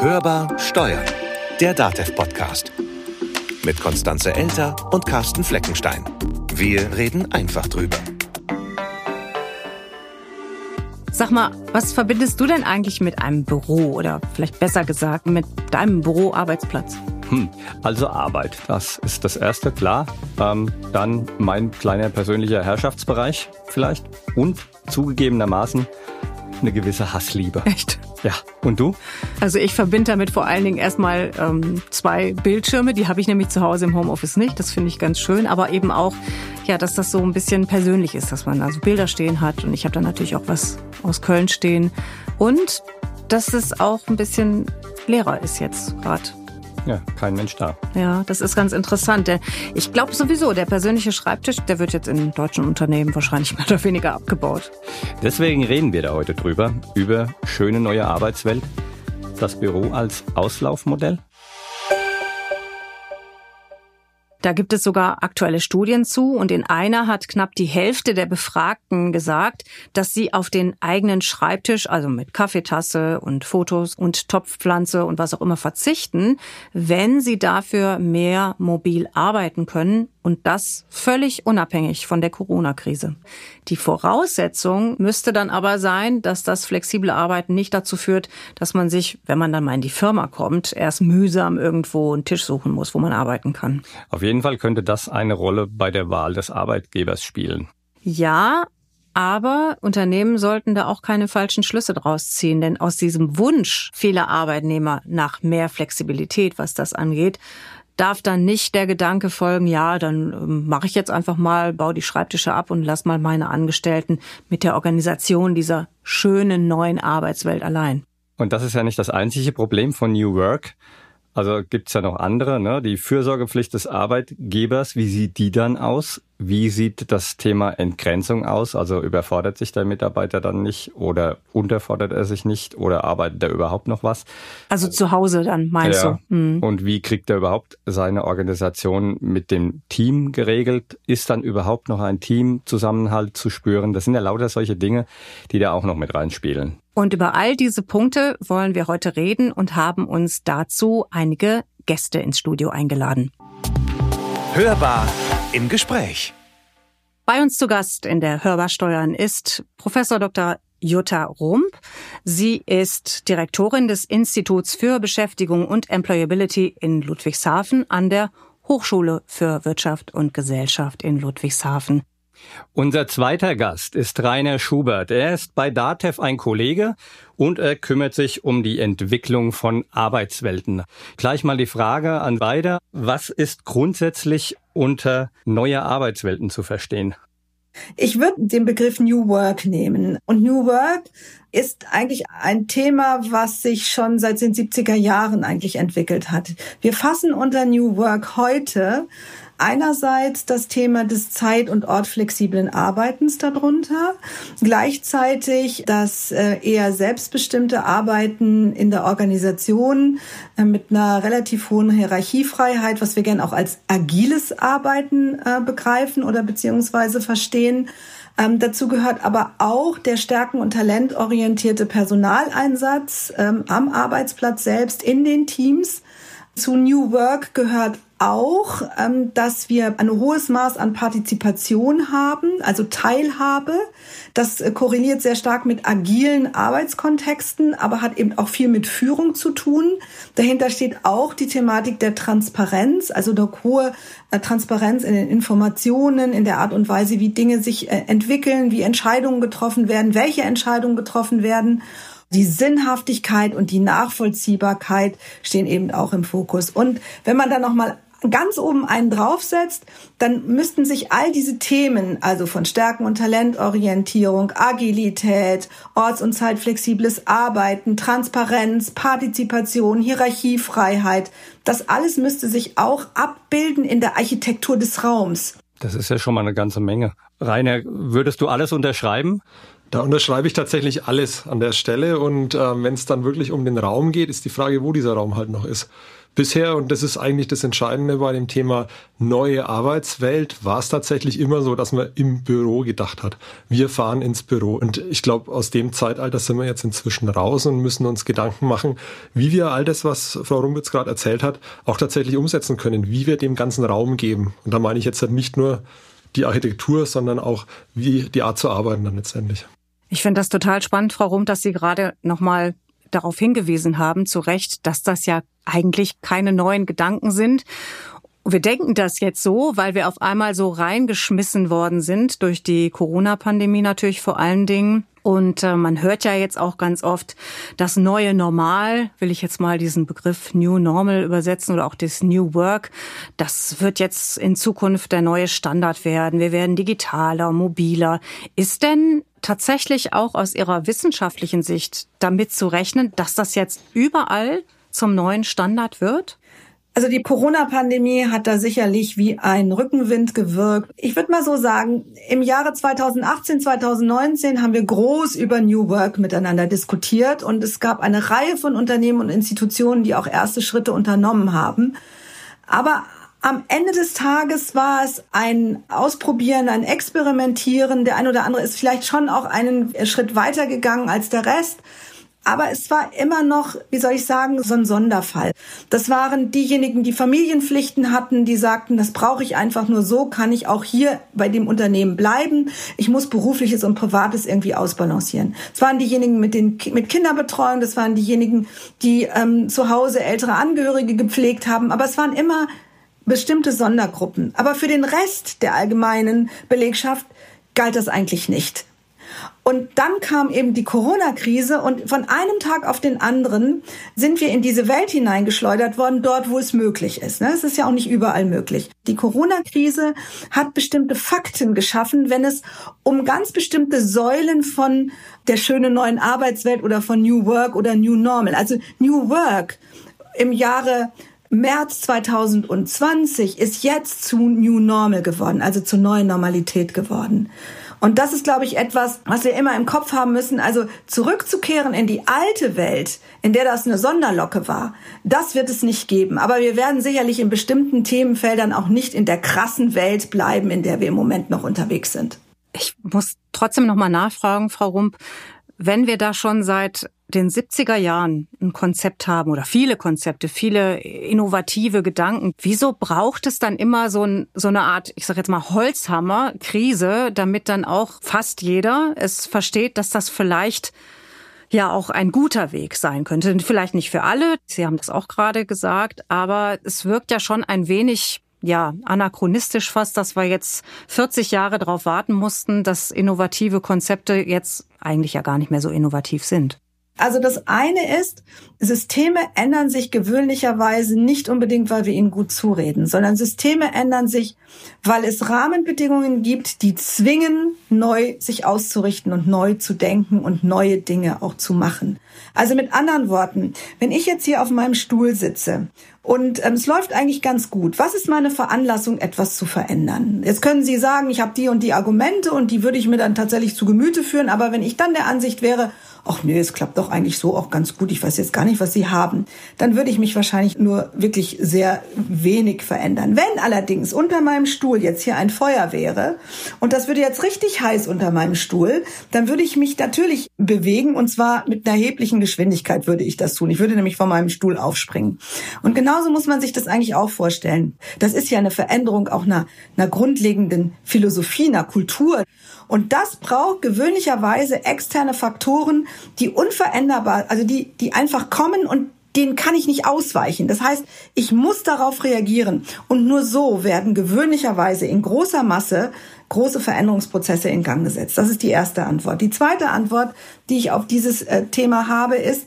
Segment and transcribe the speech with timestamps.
[0.00, 1.04] Hörbar Steuern,
[1.60, 2.70] der DATEV-Podcast.
[3.64, 6.04] Mit Konstanze Elter und Carsten Fleckenstein.
[6.54, 7.96] Wir reden einfach drüber.
[11.10, 15.46] Sag mal, was verbindest du denn eigentlich mit einem Büro oder vielleicht besser gesagt mit
[15.72, 16.96] deinem Büroarbeitsplatz?
[17.30, 17.48] Hm,
[17.82, 20.06] also Arbeit, das ist das Erste, klar.
[20.38, 24.06] Ähm, dann mein kleiner persönlicher Herrschaftsbereich vielleicht
[24.36, 25.88] und zugegebenermaßen
[26.60, 27.62] eine gewisse Hassliebe.
[27.64, 27.98] Echt?
[28.22, 28.32] Ja.
[28.62, 28.94] Und du?
[29.40, 32.94] Also ich verbinde damit vor allen Dingen erstmal ähm, zwei Bildschirme.
[32.94, 34.58] Die habe ich nämlich zu Hause im Homeoffice nicht.
[34.58, 35.46] Das finde ich ganz schön.
[35.46, 36.14] Aber eben auch,
[36.66, 39.64] ja, dass das so ein bisschen persönlich ist, dass man also Bilder stehen hat.
[39.64, 41.90] Und ich habe da natürlich auch was aus Köln stehen.
[42.38, 42.82] Und
[43.28, 44.66] dass es auch ein bisschen
[45.06, 46.22] leerer ist jetzt gerade.
[46.88, 47.76] Ja, kein Mensch da.
[47.94, 49.30] Ja, das ist ganz interessant.
[49.74, 53.84] Ich glaube sowieso, der persönliche Schreibtisch, der wird jetzt in deutschen Unternehmen wahrscheinlich mehr oder
[53.84, 54.70] weniger abgebaut.
[55.22, 58.62] Deswegen reden wir da heute drüber, über schöne neue Arbeitswelt,
[59.38, 61.18] das Büro als Auslaufmodell.
[64.40, 68.26] Da gibt es sogar aktuelle Studien zu und in einer hat knapp die Hälfte der
[68.26, 75.04] Befragten gesagt, dass sie auf den eigenen Schreibtisch, also mit Kaffeetasse und Fotos und Topfpflanze
[75.04, 76.36] und was auch immer verzichten,
[76.72, 83.16] wenn sie dafür mehr mobil arbeiten können und das völlig unabhängig von der Corona-Krise.
[83.68, 88.90] Die Voraussetzung müsste dann aber sein, dass das flexible Arbeiten nicht dazu führt, dass man
[88.90, 92.72] sich, wenn man dann mal in die Firma kommt, erst mühsam irgendwo einen Tisch suchen
[92.72, 93.80] muss, wo man arbeiten kann.
[94.10, 97.68] Auf jeden Fall könnte das eine Rolle bei der Wahl des Arbeitgebers spielen.
[98.02, 98.66] Ja,
[99.14, 104.28] aber Unternehmen sollten da auch keine falschen Schlüsse draus ziehen, denn aus diesem Wunsch vieler
[104.28, 107.40] Arbeitnehmer nach mehr Flexibilität, was das angeht,
[107.98, 111.92] darf dann nicht der Gedanke folgen, ja, dann ähm, mache ich jetzt einfach mal, baue
[111.92, 117.62] die Schreibtische ab und lass mal meine Angestellten mit der Organisation dieser schönen neuen Arbeitswelt
[117.62, 118.04] allein.
[118.36, 120.76] Und das ist ja nicht das einzige Problem von New Work.
[121.34, 122.82] Also gibt's ja noch andere, ne?
[122.82, 126.20] Die Fürsorgepflicht des Arbeitgebers, wie sieht die dann aus?
[126.40, 128.74] Wie sieht das Thema Entgrenzung aus?
[128.74, 133.50] Also überfordert sich der Mitarbeiter dann nicht oder unterfordert er sich nicht oder arbeitet er
[133.50, 134.24] überhaupt noch was?
[134.68, 136.18] Also zu Hause dann, meinst ja.
[136.28, 136.34] du?
[136.34, 136.62] Mhm.
[136.62, 140.98] Und wie kriegt er überhaupt seine Organisation mit dem Team geregelt?
[141.06, 143.92] Ist dann überhaupt noch ein Teamzusammenhalt zu spüren?
[143.92, 145.06] Das sind ja lauter solche Dinge,
[145.50, 146.78] die da auch noch mit reinspielen.
[146.98, 152.18] Und über all diese Punkte wollen wir heute reden und haben uns dazu einige Gäste
[152.18, 153.30] ins Studio eingeladen.
[154.52, 155.06] Hörbar
[155.52, 156.34] im Gespräch.
[157.24, 160.56] Bei uns zu Gast in der Hörbar Steuern ist Professor Dr.
[160.80, 161.70] Jutta Rump.
[162.24, 168.32] Sie ist Direktorin des Instituts für Beschäftigung und Employability in Ludwigshafen an der
[168.66, 172.02] Hochschule für Wirtschaft und Gesellschaft in Ludwigshafen.
[172.74, 175.10] Unser zweiter Gast ist Rainer Schubert.
[175.10, 176.94] Er ist bei DATEV ein Kollege
[177.36, 180.82] und er kümmert sich um die Entwicklung von Arbeitswelten.
[181.16, 182.78] Gleich mal die Frage an beide.
[182.92, 187.14] Was ist grundsätzlich unter neue Arbeitswelten zu verstehen?
[187.96, 190.18] Ich würde den Begriff New Work nehmen.
[190.26, 191.04] Und New Work
[191.52, 196.54] ist eigentlich ein Thema, was sich schon seit den 70er Jahren eigentlich entwickelt hat.
[196.80, 199.08] Wir fassen unter New Work heute
[199.58, 204.14] einerseits das Thema des zeit- und ortflexiblen Arbeitens darunter,
[204.62, 210.20] gleichzeitig das äh, eher selbstbestimmte Arbeiten in der Organisation
[210.56, 216.22] äh, mit einer relativ hohen Hierarchiefreiheit, was wir gern auch als agiles Arbeiten äh, begreifen
[216.22, 217.88] oder beziehungsweise verstehen.
[218.38, 225.24] Ähm, dazu gehört aber auch der stärken- und talentorientierte Personaleinsatz ähm, am Arbeitsplatz selbst in
[225.24, 226.02] den Teams.
[226.58, 232.82] Zu New Work gehört auch, ähm, dass wir ein hohes Maß an Partizipation haben, also
[232.82, 233.74] Teilhabe.
[234.34, 239.36] Das äh, korreliert sehr stark mit agilen Arbeitskontexten, aber hat eben auch viel mit Führung
[239.36, 239.84] zu tun.
[240.34, 243.92] Dahinter steht auch die Thematik der Transparenz, also eine hohe
[244.32, 248.72] äh, Transparenz in den Informationen, in der Art und Weise, wie Dinge sich äh, entwickeln,
[248.72, 251.82] wie Entscheidungen getroffen werden, welche Entscheidungen getroffen werden.
[252.30, 256.70] Die Sinnhaftigkeit und die Nachvollziehbarkeit stehen eben auch im Fokus.
[256.70, 257.98] Und wenn man dann noch mal
[258.28, 259.84] ganz oben einen draufsetzt,
[260.18, 267.26] dann müssten sich all diese Themen, also von Stärken- und Talentorientierung, Agilität, orts- und zeitflexibles
[267.26, 271.30] Arbeiten, Transparenz, Partizipation, Hierarchiefreiheit,
[271.64, 275.54] das alles müsste sich auch abbilden in der Architektur des Raums.
[275.78, 277.12] Das ist ja schon mal eine ganze Menge.
[277.40, 279.42] Rainer, würdest du alles unterschreiben?
[279.90, 282.18] Da unterschreibe ich tatsächlich alles an der Stelle.
[282.18, 285.14] Und äh, wenn es dann wirklich um den Raum geht, ist die Frage, wo dieser
[285.14, 285.88] Raum halt noch ist.
[286.38, 288.86] Bisher, und das ist eigentlich das Entscheidende bei dem Thema
[289.18, 293.38] neue Arbeitswelt, war es tatsächlich immer so, dass man im Büro gedacht hat.
[293.68, 294.76] Wir fahren ins Büro.
[294.76, 298.68] Und ich glaube, aus dem Zeitalter sind wir jetzt inzwischen raus und müssen uns Gedanken
[298.68, 299.00] machen,
[299.34, 303.26] wie wir all das, was Frau Rumbitz gerade erzählt hat, auch tatsächlich umsetzen können, wie
[303.26, 304.54] wir dem ganzen Raum geben.
[304.64, 305.82] Und da meine ich jetzt halt nicht nur
[306.36, 309.66] die Architektur, sondern auch wie die Art zu arbeiten dann letztendlich.
[310.08, 312.74] Ich finde das total spannend, Frau Rum, dass Sie gerade nochmal
[313.10, 317.64] darauf hingewiesen haben, zu Recht, dass das ja eigentlich keine neuen Gedanken sind.
[318.44, 322.88] Wir denken das jetzt so, weil wir auf einmal so reingeschmissen worden sind durch die
[322.88, 325.04] Corona-Pandemie natürlich vor allen Dingen.
[325.28, 327.36] Und äh, man hört ja jetzt auch ganz oft,
[327.76, 332.22] das neue Normal, will ich jetzt mal diesen Begriff New Normal übersetzen oder auch das
[332.22, 332.90] New Work,
[333.36, 336.40] das wird jetzt in Zukunft der neue Standard werden.
[336.40, 338.20] Wir werden digitaler, mobiler.
[338.56, 344.62] Ist denn tatsächlich auch aus Ihrer wissenschaftlichen Sicht damit zu rechnen, dass das jetzt überall
[344.90, 346.38] zum neuen Standard wird?
[346.94, 350.90] Also die Corona-Pandemie hat da sicherlich wie ein Rückenwind gewirkt.
[350.96, 356.18] Ich würde mal so sagen, im Jahre 2018, 2019 haben wir groß über New Work
[356.18, 360.92] miteinander diskutiert und es gab eine Reihe von Unternehmen und Institutionen, die auch erste Schritte
[360.92, 361.94] unternommen haben.
[362.66, 363.04] Aber
[363.40, 368.04] am Ende des Tages war es ein Ausprobieren, ein Experimentieren.
[368.04, 371.78] Der ein oder andere ist vielleicht schon auch einen Schritt weiter gegangen als der Rest.
[372.48, 375.52] Aber es war immer noch, wie soll ich sagen, so ein Sonderfall.
[375.90, 380.50] Das waren diejenigen, die Familienpflichten hatten, die sagten, das brauche ich einfach nur so, kann
[380.50, 382.70] ich auch hier bei dem Unternehmen bleiben.
[382.96, 385.56] Ich muss berufliches und privates irgendwie ausbalancieren.
[385.74, 388.66] Es waren diejenigen mit den mit Kinderbetreuung, das waren diejenigen,
[389.02, 391.92] die ähm, zu Hause ältere Angehörige gepflegt haben.
[391.92, 392.66] Aber es waren immer
[393.26, 394.54] bestimmte Sondergruppen.
[394.56, 397.26] Aber für den Rest der allgemeinen Belegschaft
[397.74, 398.87] galt das eigentlich nicht.
[399.62, 403.82] Und dann kam eben die Corona-Krise und von einem Tag auf den anderen
[404.16, 407.42] sind wir in diese Welt hineingeschleudert worden, dort, wo es möglich ist.
[407.42, 407.50] Ne?
[407.52, 408.90] Es ist ja auch nicht überall möglich.
[409.06, 410.14] Die Corona-Krise
[410.50, 412.62] hat bestimmte Fakten geschaffen, wenn es
[413.02, 415.12] um ganz bestimmte Säulen von
[415.48, 418.54] der schönen neuen Arbeitswelt oder von New Work oder New Normal.
[418.54, 419.78] Also New Work
[420.38, 421.12] im Jahre
[421.50, 427.48] März 2020 ist jetzt zu New Normal geworden, also zur neuen Normalität geworden.
[428.00, 430.60] Und das ist, glaube ich, etwas, was wir immer im Kopf haben müssen.
[430.60, 435.82] Also zurückzukehren in die alte Welt, in der das eine Sonderlocke war, das wird es
[435.82, 436.38] nicht geben.
[436.38, 440.82] Aber wir werden sicherlich in bestimmten Themenfeldern auch nicht in der krassen Welt bleiben, in
[440.82, 442.38] der wir im Moment noch unterwegs sind.
[442.72, 445.16] Ich muss trotzdem noch mal nachfragen, Frau Rump,
[445.78, 450.98] wenn wir da schon seit den 70er Jahren ein Konzept haben oder viele Konzepte, viele
[451.00, 455.48] innovative Gedanken, wieso braucht es dann immer so, ein, so eine Art, ich sage jetzt
[455.48, 460.92] mal Holzhammer, Krise, damit dann auch fast jeder es versteht, dass das vielleicht
[461.70, 463.58] ja auch ein guter Weg sein könnte.
[463.60, 467.62] Vielleicht nicht für alle, Sie haben das auch gerade gesagt, aber es wirkt ja schon
[467.62, 473.80] ein wenig ja, anachronistisch fast, dass wir jetzt 40 Jahre darauf warten mussten, dass innovative
[473.80, 476.80] Konzepte jetzt eigentlich ja gar nicht mehr so innovativ sind.
[477.18, 478.44] Also das eine ist,
[478.80, 484.56] Systeme ändern sich gewöhnlicherweise nicht unbedingt, weil wir ihnen gut zureden, sondern Systeme ändern sich,
[485.02, 490.98] weil es Rahmenbedingungen gibt, die zwingen, neu sich auszurichten und neu zu denken und neue
[490.98, 492.20] Dinge auch zu machen.
[492.54, 495.88] Also mit anderen Worten, wenn ich jetzt hier auf meinem Stuhl sitze
[496.28, 497.98] und ähm, es läuft eigentlich ganz gut.
[497.98, 500.42] Was ist meine Veranlassung, etwas zu verändern?
[500.44, 503.16] Jetzt können Sie sagen, ich habe die und die Argumente und die würde ich mir
[503.16, 504.50] dann tatsächlich zu Gemüte führen.
[504.50, 505.90] Aber wenn ich dann der Ansicht wäre,
[506.24, 508.80] ach nee, es klappt doch eigentlich so auch ganz gut, ich weiß jetzt gar nicht,
[508.80, 513.36] was Sie haben, dann würde ich mich wahrscheinlich nur wirklich sehr wenig verändern.
[513.36, 516.36] Wenn allerdings unter meinem Stuhl jetzt hier ein Feuer wäre
[516.80, 521.14] und das würde jetzt richtig heiß unter meinem Stuhl, dann würde ich mich natürlich bewegen
[521.14, 523.70] und zwar mit einer erheblichen Geschwindigkeit würde ich das tun.
[523.70, 525.38] Ich würde nämlich von meinem Stuhl aufspringen.
[525.82, 527.96] Und genauso muss man sich das eigentlich auch vorstellen.
[528.18, 532.44] Das ist ja eine Veränderung auch einer, einer grundlegenden Philosophie, einer Kultur.
[532.88, 539.56] Und das braucht gewöhnlicherweise externe Faktoren, die unveränderbar, also die, die einfach kommen und denen
[539.56, 540.66] kann ich nicht ausweichen.
[540.66, 541.04] Das heißt,
[541.34, 542.84] ich muss darauf reagieren.
[543.06, 546.10] Und nur so werden gewöhnlicherweise in großer Masse
[546.48, 548.38] große Veränderungsprozesse in Gang gesetzt.
[548.38, 549.40] Das ist die erste Antwort.
[549.40, 550.34] Die zweite Antwort,
[550.68, 552.66] die ich auf dieses äh, Thema habe, ist,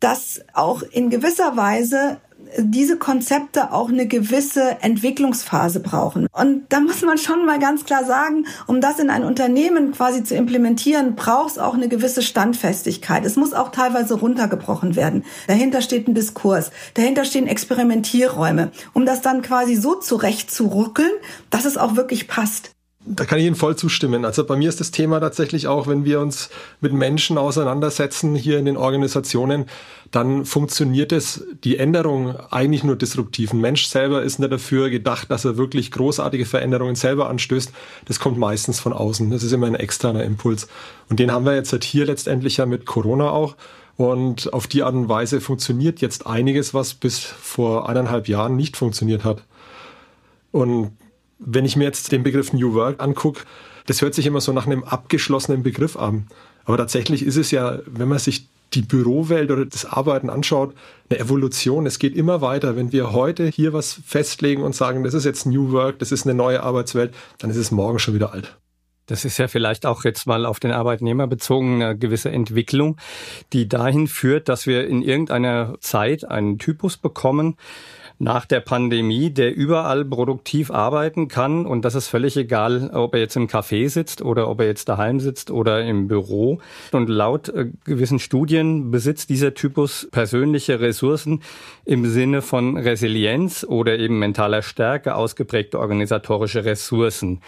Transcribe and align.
dass 0.00 0.42
auch 0.52 0.82
in 0.82 1.10
gewisser 1.10 1.56
Weise 1.56 2.18
diese 2.58 2.96
Konzepte 2.96 3.72
auch 3.72 3.88
eine 3.88 4.06
gewisse 4.06 4.82
Entwicklungsphase 4.82 5.80
brauchen. 5.80 6.26
Und 6.32 6.64
da 6.68 6.80
muss 6.80 7.02
man 7.02 7.18
schon 7.18 7.46
mal 7.46 7.58
ganz 7.58 7.84
klar 7.84 8.04
sagen, 8.04 8.46
um 8.66 8.80
das 8.80 8.98
in 8.98 9.10
ein 9.10 9.24
Unternehmen 9.24 9.92
quasi 9.92 10.24
zu 10.24 10.34
implementieren, 10.34 11.14
braucht 11.14 11.52
es 11.52 11.58
auch 11.58 11.74
eine 11.74 11.88
gewisse 11.88 12.22
Standfestigkeit. 12.22 13.24
Es 13.24 13.36
muss 13.36 13.52
auch 13.52 13.70
teilweise 13.70 14.14
runtergebrochen 14.14 14.96
werden. 14.96 15.24
Dahinter 15.46 15.82
steht 15.82 16.08
ein 16.08 16.14
Diskurs, 16.14 16.70
dahinter 16.94 17.24
stehen 17.24 17.46
Experimentierräume, 17.46 18.70
um 18.92 19.06
das 19.06 19.20
dann 19.20 19.42
quasi 19.42 19.76
so 19.76 19.94
zurecht 19.94 20.50
zu 20.50 20.66
ruckeln, 20.66 21.12
dass 21.50 21.64
es 21.64 21.76
auch 21.76 21.96
wirklich 21.96 22.28
passt. 22.28 22.72
Da 23.04 23.24
kann 23.24 23.40
ich 23.40 23.46
Ihnen 23.46 23.56
voll 23.56 23.74
zustimmen. 23.74 24.24
Also 24.24 24.44
bei 24.44 24.54
mir 24.54 24.68
ist 24.68 24.78
das 24.78 24.92
Thema 24.92 25.18
tatsächlich 25.18 25.66
auch, 25.66 25.88
wenn 25.88 26.04
wir 26.04 26.20
uns 26.20 26.50
mit 26.80 26.92
Menschen 26.92 27.36
auseinandersetzen 27.36 28.36
hier 28.36 28.60
in 28.60 28.64
den 28.64 28.76
Organisationen, 28.76 29.66
dann 30.12 30.44
funktioniert 30.44 31.10
es, 31.10 31.44
die 31.64 31.78
Änderung 31.78 32.36
eigentlich 32.50 32.84
nur 32.84 32.94
disruptiv. 32.94 33.52
Ein 33.52 33.60
Mensch 33.60 33.86
selber 33.86 34.22
ist 34.22 34.38
nicht 34.38 34.52
dafür 34.52 34.88
gedacht, 34.88 35.30
dass 35.32 35.44
er 35.44 35.56
wirklich 35.56 35.90
großartige 35.90 36.44
Veränderungen 36.44 36.94
selber 36.94 37.28
anstößt. 37.28 37.72
Das 38.04 38.20
kommt 38.20 38.38
meistens 38.38 38.78
von 38.78 38.92
außen. 38.92 39.30
Das 39.30 39.42
ist 39.42 39.52
immer 39.52 39.66
ein 39.66 39.74
externer 39.74 40.22
Impuls. 40.22 40.68
Und 41.08 41.18
den 41.18 41.32
haben 41.32 41.44
wir 41.44 41.56
jetzt 41.56 41.72
halt 41.72 41.82
hier 41.82 42.06
letztendlich 42.06 42.58
ja 42.58 42.66
mit 42.66 42.86
Corona 42.86 43.30
auch. 43.30 43.56
Und 43.96 44.52
auf 44.52 44.68
die 44.68 44.84
Art 44.84 44.94
und 44.94 45.08
Weise 45.08 45.40
funktioniert 45.40 46.00
jetzt 46.00 46.26
einiges, 46.26 46.72
was 46.72 46.94
bis 46.94 47.18
vor 47.18 47.88
eineinhalb 47.88 48.28
Jahren 48.28 48.56
nicht 48.56 48.76
funktioniert 48.76 49.24
hat. 49.24 49.42
Und 50.52 50.92
wenn 51.44 51.64
ich 51.64 51.76
mir 51.76 51.84
jetzt 51.84 52.12
den 52.12 52.22
Begriff 52.22 52.52
New 52.52 52.74
Work 52.74 53.02
angucke, 53.02 53.44
das 53.86 54.02
hört 54.02 54.14
sich 54.14 54.26
immer 54.26 54.40
so 54.40 54.52
nach 54.52 54.66
einem 54.66 54.84
abgeschlossenen 54.84 55.62
Begriff 55.62 55.96
an. 55.96 56.28
Aber 56.64 56.76
tatsächlich 56.76 57.24
ist 57.24 57.36
es 57.36 57.50
ja, 57.50 57.80
wenn 57.86 58.08
man 58.08 58.18
sich 58.18 58.46
die 58.74 58.82
Bürowelt 58.82 59.50
oder 59.50 59.66
das 59.66 59.84
Arbeiten 59.84 60.30
anschaut, 60.30 60.74
eine 61.10 61.18
Evolution. 61.18 61.86
Es 61.86 61.98
geht 61.98 62.16
immer 62.16 62.40
weiter. 62.40 62.76
Wenn 62.76 62.92
wir 62.92 63.12
heute 63.12 63.46
hier 63.46 63.72
was 63.72 64.00
festlegen 64.06 64.62
und 64.62 64.74
sagen, 64.74 65.04
das 65.04 65.14
ist 65.14 65.24
jetzt 65.24 65.46
New 65.46 65.72
Work, 65.72 65.98
das 65.98 66.12
ist 66.12 66.26
eine 66.26 66.34
neue 66.34 66.62
Arbeitswelt, 66.62 67.14
dann 67.38 67.50
ist 67.50 67.56
es 67.56 67.70
morgen 67.70 67.98
schon 67.98 68.14
wieder 68.14 68.32
alt. 68.32 68.56
Das 69.06 69.24
ist 69.24 69.36
ja 69.38 69.48
vielleicht 69.48 69.84
auch 69.84 70.04
jetzt 70.04 70.26
mal 70.26 70.46
auf 70.46 70.60
den 70.60 70.70
Arbeitnehmer 70.70 71.26
bezogen 71.26 71.82
eine 71.82 71.98
gewisse 71.98 72.30
Entwicklung, 72.30 72.96
die 73.52 73.68
dahin 73.68 74.06
führt, 74.06 74.48
dass 74.48 74.66
wir 74.66 74.86
in 74.86 75.02
irgendeiner 75.02 75.74
Zeit 75.80 76.24
einen 76.24 76.58
Typus 76.58 76.96
bekommen, 76.96 77.56
nach 78.22 78.46
der 78.46 78.60
Pandemie, 78.60 79.30
der 79.30 79.52
überall 79.52 80.04
produktiv 80.04 80.70
arbeiten 80.70 81.26
kann. 81.26 81.66
Und 81.66 81.84
das 81.84 81.96
ist 81.96 82.06
völlig 82.06 82.36
egal, 82.36 82.90
ob 82.94 83.14
er 83.14 83.20
jetzt 83.20 83.34
im 83.34 83.48
Café 83.48 83.88
sitzt 83.88 84.22
oder 84.22 84.48
ob 84.48 84.60
er 84.60 84.68
jetzt 84.68 84.88
daheim 84.88 85.18
sitzt 85.18 85.50
oder 85.50 85.84
im 85.84 86.06
Büro. 86.06 86.60
Und 86.92 87.08
laut 87.08 87.48
äh, 87.48 87.70
gewissen 87.84 88.20
Studien 88.20 88.92
besitzt 88.92 89.28
dieser 89.28 89.54
Typus 89.54 90.08
persönliche 90.12 90.78
Ressourcen 90.78 91.42
im 91.84 92.06
Sinne 92.06 92.42
von 92.42 92.76
Resilienz 92.76 93.66
oder 93.68 93.98
eben 93.98 94.20
mentaler 94.20 94.62
Stärke, 94.62 95.16
ausgeprägte 95.16 95.80
organisatorische 95.80 96.64
Ressourcen. 96.64 97.40